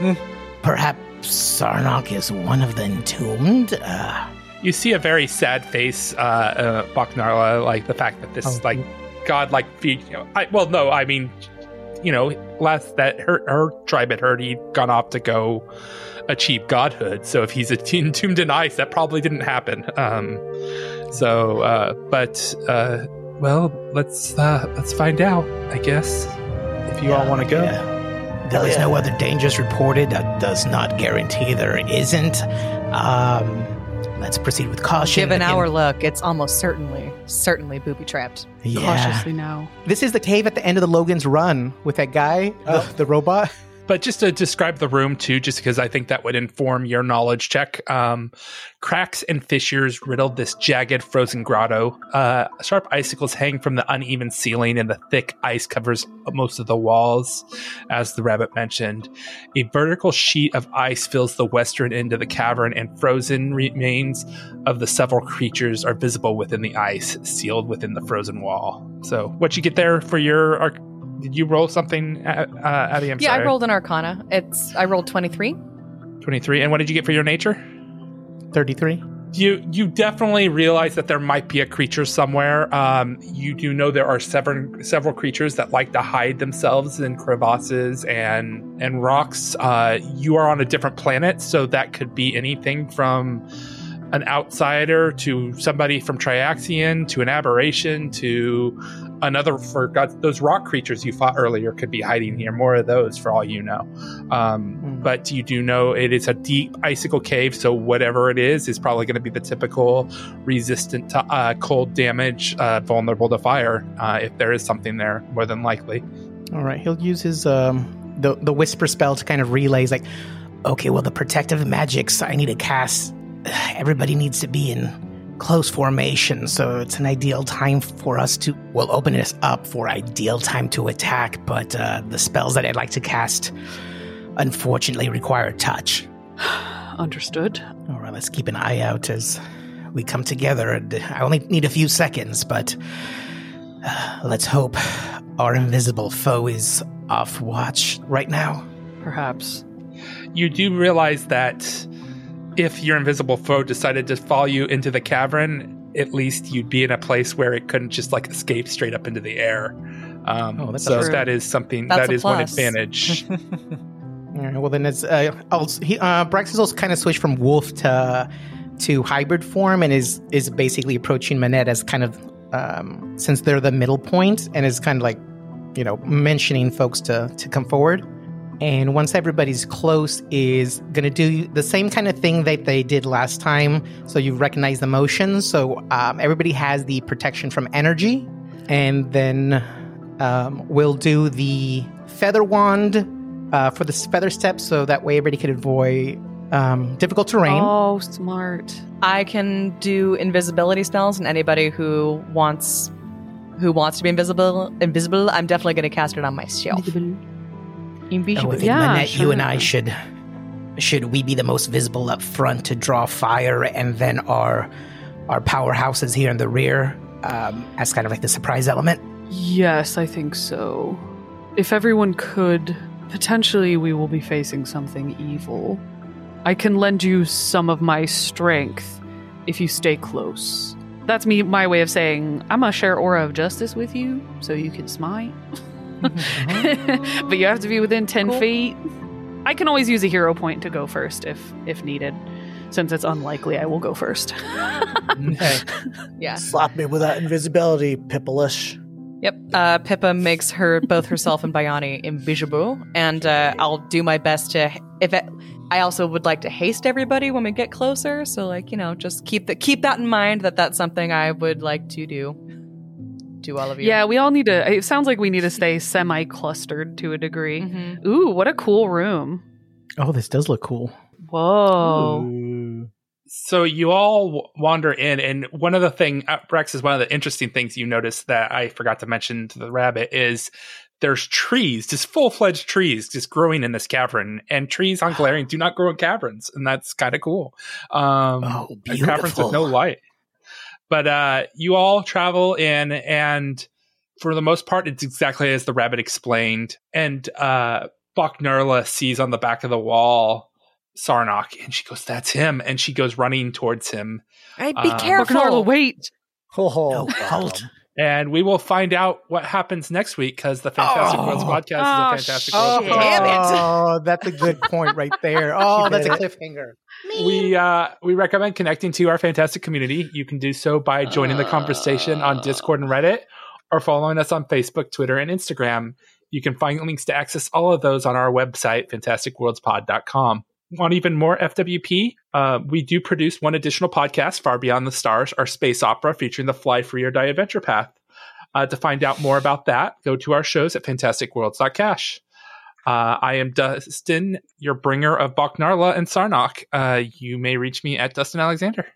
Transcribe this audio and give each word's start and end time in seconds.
it- 0.00 0.18
perhaps 0.62 0.98
Sarnok 1.28 2.12
is 2.12 2.30
one 2.30 2.62
of 2.62 2.76
the 2.76 2.84
entombed? 2.84 3.74
Uh, 3.82 4.26
You 4.62 4.70
see 4.72 4.92
a 4.92 4.98
very 4.98 5.26
sad 5.26 5.64
face, 5.66 6.14
uh, 6.14 6.20
uh, 6.20 6.86
Baknarla, 6.94 7.64
like 7.64 7.86
the 7.88 7.94
fact 7.94 8.20
that 8.20 8.32
this, 8.34 8.46
Oh. 8.46 8.60
like, 8.62 8.78
godlike 9.26 9.66
feat. 9.80 10.00
You 10.06 10.12
know, 10.18 10.28
I, 10.36 10.46
well, 10.52 10.68
no, 10.68 10.90
I 10.90 11.04
mean, 11.04 11.30
you 12.04 12.12
know, 12.12 12.30
last 12.62 12.96
that 12.96 13.20
her 13.20 13.42
her 13.46 13.70
tribe 13.86 14.10
had 14.10 14.20
heard 14.20 14.40
he'd 14.40 14.58
gone 14.72 14.90
off 14.90 15.10
to 15.10 15.20
go 15.20 15.62
achieve 16.28 16.66
godhood. 16.68 17.26
So 17.26 17.42
if 17.42 17.50
he's 17.50 17.70
entombed 17.92 18.38
in 18.38 18.50
ice, 18.50 18.76
that 18.76 18.90
probably 18.90 19.20
didn't 19.20 19.40
happen. 19.40 19.84
Um, 19.96 20.38
so, 21.12 21.60
uh, 21.60 21.92
but 22.10 22.54
uh, 22.68 23.06
well, 23.40 23.72
let's 23.92 24.38
uh, 24.38 24.72
let's 24.76 24.92
find 24.92 25.20
out. 25.20 25.44
I 25.72 25.78
guess 25.78 26.26
if 26.94 27.02
you 27.02 27.12
all 27.12 27.28
want 27.28 27.42
to 27.42 27.48
go. 27.48 27.62
yeah. 27.62 27.88
There 28.50 28.68
is 28.68 28.76
no 28.76 28.94
other 28.94 29.16
dangers 29.16 29.58
reported. 29.58 30.10
That 30.10 30.38
does 30.38 30.66
not 30.66 30.98
guarantee 30.98 31.54
there 31.54 31.78
isn't. 31.88 32.42
Um, 32.92 33.81
let's 34.22 34.38
proceed 34.38 34.68
with 34.68 34.82
caution. 34.82 35.20
Given 35.22 35.42
And- 35.42 35.50
our 35.52 35.68
look, 35.68 36.02
it's 36.04 36.22
almost 36.22 36.58
certainly, 36.60 37.12
certainly 37.26 37.78
booby 37.80 38.04
trapped. 38.04 38.46
yeah. 38.62 38.80
Cautiously 38.80 39.32
now. 39.32 39.68
This 39.86 40.02
is 40.02 40.12
the 40.12 40.20
cave 40.20 40.46
at 40.46 40.54
the 40.54 40.64
end 40.64 40.78
of 40.78 40.82
the 40.82 40.86
Logan's 40.88 41.26
Run 41.26 41.74
with 41.84 41.96
that 41.96 42.12
guy, 42.12 42.54
Oh. 42.66 42.80
the, 42.80 42.94
the 42.98 43.06
robot. 43.06 43.50
But 43.92 44.00
just 44.00 44.20
to 44.20 44.32
describe 44.32 44.78
the 44.78 44.88
room 44.88 45.16
too, 45.16 45.38
just 45.38 45.58
because 45.58 45.78
I 45.78 45.86
think 45.86 46.08
that 46.08 46.24
would 46.24 46.34
inform 46.34 46.86
your 46.86 47.02
knowledge 47.02 47.50
check. 47.50 47.78
Um, 47.90 48.32
cracks 48.80 49.22
and 49.24 49.46
fissures 49.46 50.00
riddled 50.06 50.36
this 50.36 50.54
jagged, 50.54 51.02
frozen 51.02 51.42
grotto. 51.42 52.00
Uh, 52.14 52.48
sharp 52.62 52.88
icicles 52.90 53.34
hang 53.34 53.58
from 53.58 53.74
the 53.74 53.92
uneven 53.92 54.30
ceiling, 54.30 54.78
and 54.78 54.88
the 54.88 54.98
thick 55.10 55.36
ice 55.42 55.66
covers 55.66 56.06
most 56.32 56.58
of 56.58 56.68
the 56.68 56.74
walls, 56.74 57.44
as 57.90 58.14
the 58.14 58.22
rabbit 58.22 58.54
mentioned. 58.54 59.10
A 59.58 59.64
vertical 59.64 60.10
sheet 60.10 60.54
of 60.54 60.66
ice 60.72 61.06
fills 61.06 61.36
the 61.36 61.44
western 61.44 61.92
end 61.92 62.14
of 62.14 62.20
the 62.20 62.24
cavern, 62.24 62.72
and 62.72 62.98
frozen 62.98 63.52
remains 63.52 64.24
of 64.64 64.78
the 64.78 64.86
several 64.86 65.20
creatures 65.20 65.84
are 65.84 65.92
visible 65.92 66.34
within 66.38 66.62
the 66.62 66.74
ice, 66.76 67.18
sealed 67.24 67.68
within 67.68 67.92
the 67.92 68.06
frozen 68.06 68.40
wall. 68.40 68.90
So, 69.02 69.28
what 69.36 69.54
you 69.54 69.62
get 69.62 69.76
there 69.76 70.00
for 70.00 70.16
your? 70.16 70.72
Did 71.22 71.36
you 71.36 71.46
roll 71.46 71.68
something, 71.68 72.26
uh, 72.26 72.46
uh, 72.62 72.88
Abbie? 72.90 73.10
I'm 73.10 73.20
yeah, 73.20 73.28
sorry. 73.28 73.42
I 73.42 73.46
rolled 73.46 73.62
an 73.62 73.70
Arcana. 73.70 74.24
It's 74.30 74.74
I 74.74 74.84
rolled 74.84 75.06
twenty 75.06 75.28
three. 75.28 75.56
23. 76.22 76.62
And 76.62 76.70
what 76.70 76.78
did 76.78 76.88
you 76.88 76.94
get 76.94 77.04
for 77.04 77.12
your 77.12 77.24
nature? 77.24 77.62
33. 78.54 79.02
You 79.34 79.66
you 79.72 79.86
definitely 79.86 80.50
realize 80.50 80.94
that 80.94 81.06
there 81.06 81.18
might 81.18 81.48
be 81.48 81.60
a 81.60 81.66
creature 81.66 82.04
somewhere. 82.04 82.72
Um, 82.74 83.18
you 83.22 83.54
do 83.54 83.72
know 83.72 83.90
there 83.90 84.06
are 84.06 84.20
several 84.20 84.84
several 84.84 85.14
creatures 85.14 85.54
that 85.54 85.70
like 85.70 85.92
to 85.92 86.02
hide 86.02 86.38
themselves 86.38 87.00
in 87.00 87.16
crevasses 87.16 88.04
and 88.04 88.82
and 88.82 89.02
rocks. 89.02 89.56
Uh, 89.58 90.00
you 90.16 90.36
are 90.36 90.50
on 90.50 90.60
a 90.60 90.66
different 90.66 90.98
planet, 90.98 91.40
so 91.40 91.64
that 91.64 91.94
could 91.94 92.14
be 92.14 92.36
anything 92.36 92.90
from 92.90 93.48
an 94.12 94.26
outsider 94.28 95.12
to 95.12 95.52
somebody 95.58 96.00
from 96.00 96.18
Triaxus 96.18 97.08
to 97.08 97.22
an 97.22 97.28
aberration 97.28 98.10
to 98.10 98.80
another 99.22 99.58
for 99.58 99.88
God, 99.88 100.20
those 100.22 100.40
rock 100.40 100.64
creatures 100.64 101.04
you 101.04 101.12
fought 101.12 101.34
earlier 101.36 101.72
could 101.72 101.90
be 101.90 102.00
hiding 102.00 102.38
here. 102.38 102.52
More 102.52 102.74
of 102.74 102.86
those 102.86 103.16
for 103.16 103.32
all 103.32 103.44
you 103.44 103.62
know. 103.62 103.80
Um, 104.30 104.82
Mm. 104.82 105.02
But 105.02 105.30
you 105.30 105.42
do 105.42 105.62
know 105.62 105.92
it 105.92 106.12
is 106.12 106.28
a 106.28 106.34
deep 106.34 106.76
icicle 106.82 107.20
cave, 107.20 107.54
so 107.54 107.72
whatever 107.72 108.30
it 108.30 108.38
is 108.38 108.68
is 108.68 108.78
probably 108.78 109.06
going 109.06 109.14
to 109.14 109.20
be 109.20 109.30
the 109.30 109.40
typical 109.40 110.08
resistant 110.44 111.10
to 111.10 111.20
uh, 111.26 111.54
cold 111.54 111.94
damage, 111.94 112.56
uh, 112.56 112.80
vulnerable 112.80 113.28
to 113.28 113.38
fire. 113.38 113.86
Uh, 113.98 114.18
if 114.22 114.36
there 114.38 114.52
is 114.52 114.64
something 114.64 114.96
there, 114.96 115.24
more 115.32 115.46
than 115.46 115.62
likely. 115.62 116.02
All 116.52 116.62
right, 116.62 116.80
he'll 116.80 116.98
use 117.00 117.22
his 117.22 117.46
um 117.46 118.16
the 118.18 118.34
the 118.36 118.52
whisper 118.52 118.86
spell 118.86 119.16
to 119.16 119.24
kind 119.24 119.40
of 119.40 119.52
relay. 119.52 119.80
He's 119.80 119.92
like, 119.92 120.04
okay, 120.64 120.90
well 120.90 121.02
the 121.02 121.10
protective 121.10 121.66
magics 121.66 122.22
I 122.22 122.34
need 122.34 122.46
to 122.46 122.54
cast. 122.54 123.14
Everybody 123.46 124.14
needs 124.14 124.40
to 124.40 124.48
be 124.48 124.70
in 124.70 124.90
close 125.38 125.68
formation, 125.68 126.46
so 126.46 126.78
it's 126.78 126.98
an 126.98 127.06
ideal 127.06 127.42
time 127.42 127.80
for 127.80 128.18
us 128.18 128.36
to. 128.38 128.56
We'll 128.72 128.92
open 128.92 129.14
this 129.14 129.34
up 129.42 129.66
for 129.66 129.88
ideal 129.88 130.38
time 130.38 130.68
to 130.70 130.88
attack, 130.88 131.44
but 131.46 131.74
uh, 131.74 132.02
the 132.08 132.18
spells 132.18 132.54
that 132.54 132.64
I'd 132.64 132.76
like 132.76 132.90
to 132.90 133.00
cast, 133.00 133.52
unfortunately, 134.36 135.08
require 135.08 135.52
touch. 135.52 136.06
Understood. 136.98 137.60
All 137.88 137.98
right, 137.98 138.12
let's 138.12 138.28
keep 138.28 138.48
an 138.48 138.56
eye 138.56 138.80
out 138.80 139.10
as 139.10 139.40
we 139.92 140.04
come 140.04 140.24
together. 140.24 140.80
I 141.10 141.20
only 141.22 141.40
need 141.40 141.64
a 141.64 141.70
few 141.70 141.88
seconds, 141.88 142.44
but 142.44 142.76
uh, 143.84 144.20
let's 144.24 144.46
hope 144.46 144.76
our 145.38 145.54
invisible 145.54 146.10
foe 146.10 146.46
is 146.46 146.84
off 147.08 147.40
watch 147.40 147.98
right 148.04 148.28
now. 148.28 148.66
Perhaps. 149.02 149.64
You 150.34 150.48
do 150.48 150.76
realize 150.76 151.26
that 151.26 151.86
if 152.56 152.82
your 152.82 152.96
invisible 152.96 153.36
foe 153.36 153.62
decided 153.62 154.06
to 154.08 154.16
follow 154.16 154.44
you 154.44 154.64
into 154.66 154.90
the 154.90 155.00
cavern, 155.00 155.90
at 155.96 156.12
least 156.14 156.52
you'd 156.52 156.68
be 156.68 156.84
in 156.84 156.90
a 156.90 156.98
place 156.98 157.36
where 157.36 157.52
it 157.52 157.68
couldn't 157.68 157.90
just 157.90 158.12
like 158.12 158.26
escape 158.28 158.68
straight 158.68 158.94
up 158.94 159.06
into 159.06 159.20
the 159.20 159.38
air. 159.38 159.74
Um, 160.26 160.60
Oh, 160.60 160.72
that's 160.72 160.84
so 160.84 161.00
true. 161.02 161.10
that 161.12 161.28
is 161.28 161.44
something 161.44 161.88
That's 161.88 162.06
that 162.08 162.10
a 162.10 162.14
is 162.14 162.24
one 162.24 162.40
advantage. 162.40 163.24
All 163.30 164.38
right, 164.38 164.56
well, 164.56 164.70
then 164.70 164.86
it's 164.86 165.04
uh, 165.04 165.30
also, 165.50 165.84
he, 165.84 165.98
uh, 165.98 166.24
Brax 166.24 166.48
has 166.48 166.58
also 166.58 166.74
kind 166.74 166.92
of 166.92 166.98
switched 166.98 167.18
from 167.18 167.34
wolf 167.36 167.74
to 167.74 168.28
to 168.78 169.02
hybrid 169.02 169.44
form 169.44 169.82
and 169.82 169.92
is 169.92 170.20
is 170.32 170.48
basically 170.50 170.94
approaching 170.96 171.38
Minette 171.38 171.68
as 171.68 171.82
kind 171.82 172.02
of 172.02 172.18
um, 172.52 173.12
since 173.18 173.42
they're 173.42 173.60
the 173.60 173.70
middle 173.70 173.98
point 173.98 174.48
and 174.54 174.64
is 174.64 174.80
kind 174.80 174.96
of 174.98 175.02
like 175.02 175.18
you 175.76 175.84
know 175.84 175.98
mentioning 175.98 176.70
folks 176.70 177.00
to 177.02 177.30
to 177.36 177.48
come 177.48 177.66
forward. 177.66 178.06
And 178.60 178.94
once 178.94 179.14
everybody's 179.14 179.64
close, 179.64 180.22
is 180.30 180.80
going 180.92 181.02
to 181.02 181.10
do 181.10 181.48
the 181.48 181.62
same 181.62 181.90
kind 181.90 182.06
of 182.06 182.16
thing 182.18 182.44
that 182.44 182.64
they 182.64 182.82
did 182.82 183.04
last 183.04 183.40
time. 183.40 183.82
So 184.06 184.18
you 184.18 184.34
recognize 184.34 184.78
the 184.80 184.86
motions. 184.86 185.48
So 185.48 185.84
um, 185.90 186.20
everybody 186.20 186.52
has 186.52 186.84
the 186.84 187.00
protection 187.02 187.50
from 187.50 187.68
energy, 187.72 188.28
and 188.68 189.12
then 189.12 189.64
um, 190.20 190.66
we'll 190.68 190.94
do 190.94 191.28
the 191.28 191.84
feather 192.06 192.44
wand 192.44 193.06
uh, 193.52 193.70
for 193.70 193.84
the 193.84 193.92
feather 193.92 194.30
step, 194.30 194.60
so 194.60 194.84
that 194.84 195.02
way 195.02 195.16
everybody 195.16 195.36
could 195.36 195.50
avoid 195.50 196.20
um, 196.52 196.94
difficult 196.96 197.28
terrain. 197.28 197.60
Oh, 197.60 197.98
smart. 197.98 198.80
I 199.02 199.24
can 199.24 199.76
do 199.80 200.14
invisibility 200.14 200.84
spells, 200.84 201.18
and 201.18 201.26
anybody 201.26 201.68
who 201.70 202.22
wants 202.32 202.92
who 203.58 203.72
wants 203.72 203.98
to 203.98 204.02
be 204.04 204.08
invisible, 204.08 204.72
invisible, 204.80 205.30
I'm 205.30 205.46
definitely 205.46 205.74
going 205.74 205.82
to 205.82 205.90
cast 205.90 206.16
it 206.16 206.24
on 206.24 206.34
myself. 206.34 206.84
Oh, 206.88 207.16
I 208.20 208.22
think 208.22 208.62
yeah, 208.62 208.92
Minette, 208.92 209.18
you 209.18 209.30
and. 209.30 209.42
I 209.42 209.58
should 209.58 209.94
should 210.78 211.04
we 211.06 211.22
be 211.22 211.34
the 211.34 211.44
most 211.44 211.66
visible 211.66 212.10
up 212.10 212.22
front 212.22 212.66
to 212.66 212.74
draw 212.74 213.06
fire, 213.06 213.64
and 213.64 213.98
then 213.98 214.20
our 214.20 214.70
our 215.28 215.40
powerhouses 215.40 216.14
here 216.14 216.30
in 216.30 216.36
the 216.36 216.48
rear 216.48 216.98
um, 217.24 217.64
as 217.78 217.92
kind 217.92 218.06
of 218.06 218.10
like 218.10 218.22
the 218.22 218.28
surprise 218.28 218.68
element. 218.68 219.00
Yes, 219.30 219.96
I 219.96 220.06
think 220.06 220.34
so. 220.34 220.98
If 221.56 221.72
everyone 221.72 222.14
could, 222.14 222.76
potentially 223.10 223.76
we 223.76 223.92
will 223.92 224.08
be 224.08 224.20
facing 224.20 224.66
something 224.66 225.18
evil. 225.18 225.78
I 226.44 226.54
can 226.54 226.76
lend 226.76 227.02
you 227.02 227.24
some 227.24 227.70
of 227.70 227.80
my 227.80 228.04
strength 228.04 229.00
if 229.46 229.60
you 229.60 229.68
stay 229.68 229.96
close. 229.96 230.76
That's 231.06 231.26
me 231.26 231.42
my 231.42 231.66
way 231.66 231.80
of 231.80 231.90
saying 231.90 232.42
I'm 232.50 232.60
gonna 232.60 232.72
share 232.72 232.96
aura 232.96 233.24
of 233.24 233.32
justice 233.32 233.74
with 233.74 233.94
you 233.94 234.26
so 234.40 234.52
you 234.52 234.70
can 234.70 234.88
smite. 234.88 235.32
but 237.28 237.38
you 237.38 237.46
have 237.46 237.60
to 237.60 237.68
be 237.68 237.80
within 237.80 238.06
10 238.06 238.28
Cool. 238.28 238.40
feet. 238.40 238.76
I 239.44 239.54
can 239.54 239.68
always 239.68 239.88
use 239.88 240.04
a 240.04 240.08
hero 240.08 240.34
point 240.34 240.62
to 240.62 240.70
go 240.70 240.86
first 240.86 241.24
if 241.24 241.52
if 241.66 241.82
needed. 241.84 242.14
Since 242.70 242.92
it's 242.92 243.04
unlikely 243.04 243.58
I 243.58 243.66
will 243.66 243.80
go 243.80 243.94
first. 243.94 244.34
Okay. 245.32 245.58
Yeah. 246.18 246.36
Slap 246.36 246.74
me 246.74 246.86
with 246.86 247.02
that 247.02 247.18
invisibility, 247.18 247.96
Pippalish. 247.96 248.78
Yep. 249.22 249.36
Uh, 249.52 249.78
Pippa 249.78 250.14
makes 250.14 250.50
her 250.50 250.80
both 250.80 251.06
herself 251.06 251.44
and 251.44 251.52
Bayani 251.54 252.00
invisible, 252.02 252.80
and 252.94 253.24
uh, 253.26 253.54
I'll 253.58 253.78
do 253.78 254.02
my 254.02 254.18
best 254.18 254.50
to. 254.52 254.72
If 255.00 255.12
it, 255.12 255.24
I 255.70 255.80
also 255.80 256.06
would 256.06 256.24
like 256.24 256.40
to 256.40 256.48
haste 256.50 256.86
everybody 256.86 257.30
when 257.30 257.44
we 257.44 257.52
get 257.52 257.70
closer, 257.70 258.24
so 258.24 258.46
like 258.48 258.70
you 258.72 258.76
know, 258.78 258.94
just 258.94 259.24
keep 259.26 259.46
that 259.46 259.60
keep 259.60 259.82
that 259.82 259.98
in 259.98 260.08
mind 260.08 260.40
that 260.40 260.56
that's 260.56 260.76
something 260.76 261.12
I 261.12 261.30
would 261.32 261.62
like 261.62 261.88
to 261.90 262.06
do. 262.06 262.34
To 263.44 263.58
all 263.58 263.70
of 263.70 263.80
you. 263.80 263.86
yeah, 263.88 264.04
we 264.04 264.16
all 264.18 264.30
need 264.30 264.46
to 264.46 264.72
it 264.72 264.84
sounds 264.84 265.06
like 265.06 265.18
we 265.18 265.30
need 265.30 265.40
to 265.42 265.50
stay 265.50 265.78
semi 265.78 266.24
clustered 266.24 266.98
to 266.98 267.12
a 267.12 267.18
degree. 267.18 267.60
Mhm. 267.62 268.04
Ooh, 268.06 268.30
what 268.30 268.46
a 268.48 268.54
cool 268.54 268.88
room. 268.88 269.42
oh, 269.98 270.12
this 270.12 270.28
does 270.28 270.48
look 270.48 270.62
cool. 270.62 270.92
Whoa. 271.28 272.22
Ooh. 272.24 272.88
So 273.26 273.64
you 273.64 273.90
all 273.92 274.50
wander 274.58 274.92
in, 274.92 275.18
and 275.18 275.46
one 275.52 275.74
of 275.74 275.80
the 275.80 275.90
thing, 275.90 276.24
uh, 276.28 276.38
Rex, 276.50 276.74
is 276.74 276.82
one 276.82 276.92
of 276.92 277.00
the 277.00 277.10
interesting 277.12 277.48
things 277.48 277.78
you 277.78 277.86
notice 277.86 278.24
that 278.24 278.52
I 278.52 278.68
forgot 278.68 278.98
to 279.00 279.06
mention 279.06 279.48
to 279.48 279.58
the 279.58 279.72
rabbit 279.72 280.10
is 280.12 280.50
there's 281.00 281.26
trees, 281.26 281.86
just 281.86 282.06
full 282.06 282.28
fledged 282.28 282.68
trees, 282.68 283.08
just 283.08 283.30
growing 283.30 283.64
in 283.64 283.72
this 283.72 283.86
cavern, 283.86 284.42
and 284.50 284.68
trees 284.70 285.00
on 285.00 285.14
Golarion 285.14 285.48
do 285.48 285.56
not 285.56 285.74
grow 285.74 285.88
in 285.90 285.96
caverns, 285.96 286.50
and 286.54 286.66
that's 286.66 286.92
kind 286.92 287.14
of 287.14 287.22
cool. 287.22 287.54
Um, 287.90 288.44
Oh, 288.44 288.68
and 288.86 289.02
caverns 289.02 289.36
with 289.38 289.50
no 289.50 289.62
light. 289.64 289.98
But 290.92 291.06
uh, 291.06 291.44
you 291.54 291.74
all 291.74 292.02
travel 292.02 292.52
in, 292.52 292.92
and 292.92 293.66
for 294.20 294.34
the 294.34 294.42
most 294.42 294.66
part, 294.66 294.86
it's 294.86 295.02
exactly 295.02 295.50
as 295.50 295.64
the 295.64 295.72
rabbit 295.72 295.98
explained. 295.98 296.76
And 296.92 297.26
uh, 297.34 297.88
Boknurla 298.14 298.86
sees 298.86 299.18
on 299.18 299.30
the 299.30 299.38
back 299.38 299.64
of 299.64 299.70
the 299.70 299.78
wall 299.78 300.50
Sarnok, 300.94 301.54
and 301.64 301.72
she 301.72 301.82
goes, 301.84 302.04
"That's 302.04 302.28
him," 302.28 302.60
and 302.62 302.78
she 302.78 302.92
goes 302.92 303.16
running 303.16 303.52
towards 303.52 303.90
him. 303.90 304.20
Hey, 304.58 304.72
be 304.74 304.90
Uh, 304.90 304.98
careful. 304.98 305.34
Bacanarla, 305.34 305.64
wait. 305.64 306.10
Oh, 306.58 306.68
No, 306.90 307.06
halt. 307.06 307.62
And 307.98 308.32
we 308.32 308.42
will 308.42 308.58
find 308.58 308.94
out 308.94 309.20
what 309.28 309.44
happens 309.44 309.90
next 309.90 310.16
week 310.16 310.36
because 310.36 310.62
the 310.62 310.70
Fantastic 310.70 311.20
Oh. 311.20 311.26
Worlds 311.26 311.44
podcast 311.44 311.82
Oh, 311.84 312.14
is 312.14 312.22
a 312.22 312.24
Fantastic 312.24 312.54
Oh, 312.56 312.80
Worlds 312.80 312.86
shit. 312.86 312.94
podcast. 312.96 313.02
Damn 313.02 313.24
it. 313.24 313.60
oh, 313.60 314.00
that's 314.02 314.26
a 314.26 314.32
good 314.32 314.60
point 314.62 314.96
right 314.96 315.12
there. 315.20 315.54
Oh, 315.58 315.88
that's 315.90 316.06
a 316.06 316.10
cliffhanger. 316.10 316.72
we 317.24 317.54
uh 317.54 317.88
we 318.02 318.14
recommend 318.14 318.54
connecting 318.54 318.92
to 318.92 319.08
our 319.10 319.18
fantastic 319.18 319.60
community 319.62 320.08
you 320.14 320.24
can 320.24 320.38
do 320.38 320.52
so 320.54 320.78
by 320.80 321.04
joining 321.04 321.36
the 321.36 321.44
conversation 321.44 322.20
on 322.22 322.40
discord 322.42 322.80
and 322.80 322.88
reddit 322.88 323.18
or 323.70 323.80
following 323.80 324.18
us 324.18 324.30
on 324.32 324.44
facebook 324.44 324.90
twitter 324.92 325.18
and 325.18 325.30
instagram 325.30 325.94
you 326.30 326.40
can 326.40 326.54
find 326.56 326.80
links 326.80 327.04
to 327.06 327.14
access 327.14 327.48
all 327.52 327.72
of 327.72 327.80
those 327.80 328.06
on 328.06 328.14
our 328.16 328.30
website 328.30 328.88
fantasticworldspod.com 328.90 330.44
want 330.78 330.94
even 330.94 331.14
more 331.14 331.36
fwp 331.38 332.14
uh, 332.34 332.58
we 332.66 332.82
do 332.82 333.00
produce 333.00 333.40
one 333.40 333.54
additional 333.54 333.90
podcast 333.90 334.40
far 334.40 334.58
beyond 334.58 334.86
the 334.86 334.92
stars 334.92 335.32
our 335.34 335.46
space 335.46 335.82
opera 335.82 336.14
featuring 336.14 336.46
the 336.46 336.54
fly 336.54 336.82
free 336.82 337.02
or 337.02 337.10
die 337.10 337.26
adventure 337.26 337.60
path 337.60 337.92
uh, 338.54 338.66
to 338.66 338.76
find 338.76 339.04
out 339.04 339.20
more 339.20 339.38
about 339.38 339.66
that 339.66 339.94
go 340.04 340.16
to 340.16 340.32
our 340.32 340.44
shows 340.44 340.76
at 340.76 340.84
fantasticworlds.cash 340.84 342.20
uh, 342.84 343.16
I 343.22 343.34
am 343.34 343.52
Dustin, 343.52 344.40
your 344.58 344.74
bringer 344.74 345.16
of 345.16 345.36
Boknarla 345.36 345.96
and 345.96 346.08
Sarnok. 346.08 346.64
Uh, 346.72 347.02
you 347.16 347.38
may 347.38 347.56
reach 347.56 347.84
me 347.84 347.96
at 347.96 348.14
Dustin 348.14 348.40
Alexander. 348.40 348.86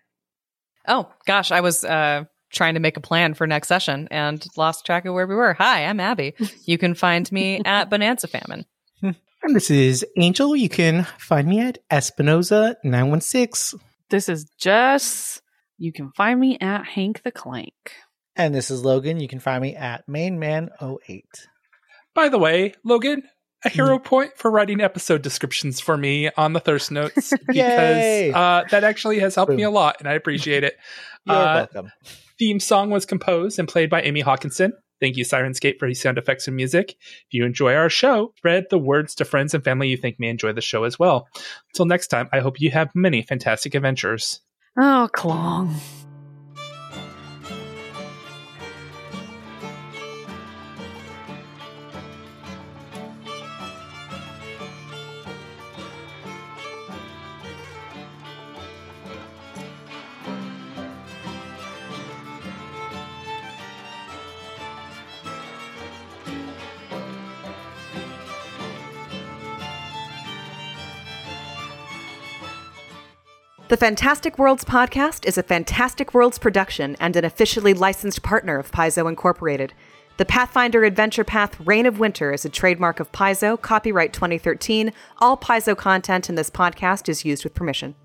Oh 0.89 1.09
gosh, 1.25 1.53
I 1.53 1.61
was 1.61 1.85
uh, 1.85 2.25
trying 2.53 2.75
to 2.75 2.81
make 2.81 2.97
a 2.97 3.01
plan 3.01 3.35
for 3.35 3.47
next 3.47 3.69
session 3.69 4.09
and 4.11 4.45
lost 4.57 4.87
track 4.87 5.05
of 5.05 5.15
where 5.15 5.27
we 5.27 5.35
were. 5.35 5.55
Hi, 5.55 5.85
I'm 5.85 6.01
Abbie. 6.01 6.35
You 6.65 6.79
can 6.79 6.95
find 6.95 7.31
me 7.31 7.61
at 7.65 7.91
Bonanza 7.91 8.27
Famine. 8.27 8.67
And 9.47 9.55
this 9.55 9.71
is 9.71 10.05
Angel. 10.17 10.57
You 10.57 10.69
can 10.69 11.05
find 11.21 11.47
me 11.47 11.61
at 11.61 11.79
Espinoza916. 11.89 13.75
This 14.11 14.29
is 14.29 14.45
Jess. 14.59 15.41
You 15.79 15.93
can 15.93 16.11
find 16.17 16.41
me 16.41 16.59
at 16.61 16.85
Hank 16.85 17.23
the 17.23 17.31
Clank. 17.31 17.93
And 18.35 18.53
this 18.53 18.73
is 18.73 18.85
Logan. 18.85 19.21
You 19.21 19.29
can 19.29 19.39
find 19.39 19.63
me 19.63 19.77
at 19.77 20.05
mayneman08. 20.09 21.23
By 22.13 22.29
the 22.29 22.39
way, 22.39 22.75
Logan, 22.85 23.23
a 23.65 23.69
hero 23.69 24.01
point 24.01 24.33
for 24.37 24.51
writing 24.51 24.81
episode 24.81 25.23
descriptions 25.23 25.79
for 25.79 25.97
me 25.97 26.29
on 26.37 26.53
the 26.53 26.59
Thirst 26.59 26.91
Notes 26.91 27.31
because 27.47 28.35
uh, 28.35 28.65
that 28.73 28.83
actually 28.83 29.21
has 29.21 29.37
helped 29.37 29.53
me 29.53 29.63
a 29.63 29.71
lot 29.71 29.97
and 30.01 30.09
I 30.09 30.15
appreciate 30.15 30.65
it. 30.65 30.75
You're 31.25 31.37
Uh, 31.37 31.55
welcome. 31.73 31.93
theme 32.37 32.59
song 32.59 32.91
was 32.91 33.07
composed 33.07 33.61
and 33.61 33.69
played 33.69 33.91
by 33.91 34.03
Amy 34.03 34.25
Hankenson. 34.25 34.73
Thank 35.01 35.17
you, 35.17 35.25
Syrinscape, 35.25 35.79
for 35.79 35.87
your 35.87 35.95
sound 35.95 36.19
effects 36.19 36.47
and 36.47 36.57
music. 36.57 36.97
If 37.01 37.27
you 37.33 37.45
enjoy 37.45 37.75
our 37.75 37.91
show, 37.91 38.33
spread 38.37 38.67
the 38.71 38.79
words 38.79 39.15
to 39.17 39.25
friends 39.25 39.55
and 39.55 39.63
family 39.63 39.89
you 39.89 39.97
think 39.97 40.19
may 40.19 40.29
enjoy 40.29 40.53
the 40.53 40.61
show 40.61 40.85
as 40.85 40.99
well. 40.99 41.29
Until 41.73 41.87
next 41.87 42.09
time, 42.09 42.29
I 42.33 42.41
hope 42.41 42.61
you 42.61 42.71
have 42.71 42.95
many 42.95 43.23
fantastic 43.23 43.75
adventures. 43.75 44.41
Oh, 44.79 45.09
Klong. 45.15 45.75
The 73.69 73.77
Fantastic 73.77 74.39
Worlds 74.39 74.65
podcast 74.65 75.27
is 75.27 75.37
a 75.37 75.43
Fantastic 75.43 76.15
Worlds 76.15 76.39
production 76.39 76.97
and 77.01 77.17
an 77.17 77.25
officially 77.25 77.75
licensed 77.75 78.23
partner 78.23 78.61
of 78.61 78.71
Paizo 78.71 79.09
Incorporated. 79.09 79.75
The 80.19 80.25
Pathfinder 80.25 80.85
Adventure 80.85 81.25
Path 81.25 81.59
Reign 81.59 81.85
of 81.85 81.99
Winter 81.99 82.33
is 82.33 82.45
a 82.45 82.49
trademark 82.49 83.01
of 83.01 83.11
Paizo, 83.11 83.61
copyright 83.61 84.13
2013. 84.13 84.93
All 85.19 85.37
Paizo 85.37 85.77
content 85.77 86.29
in 86.29 86.37
this 86.37 86.49
podcast 86.49 87.09
is 87.09 87.25
used 87.25 87.43
with 87.43 87.55
permission. 87.55 87.97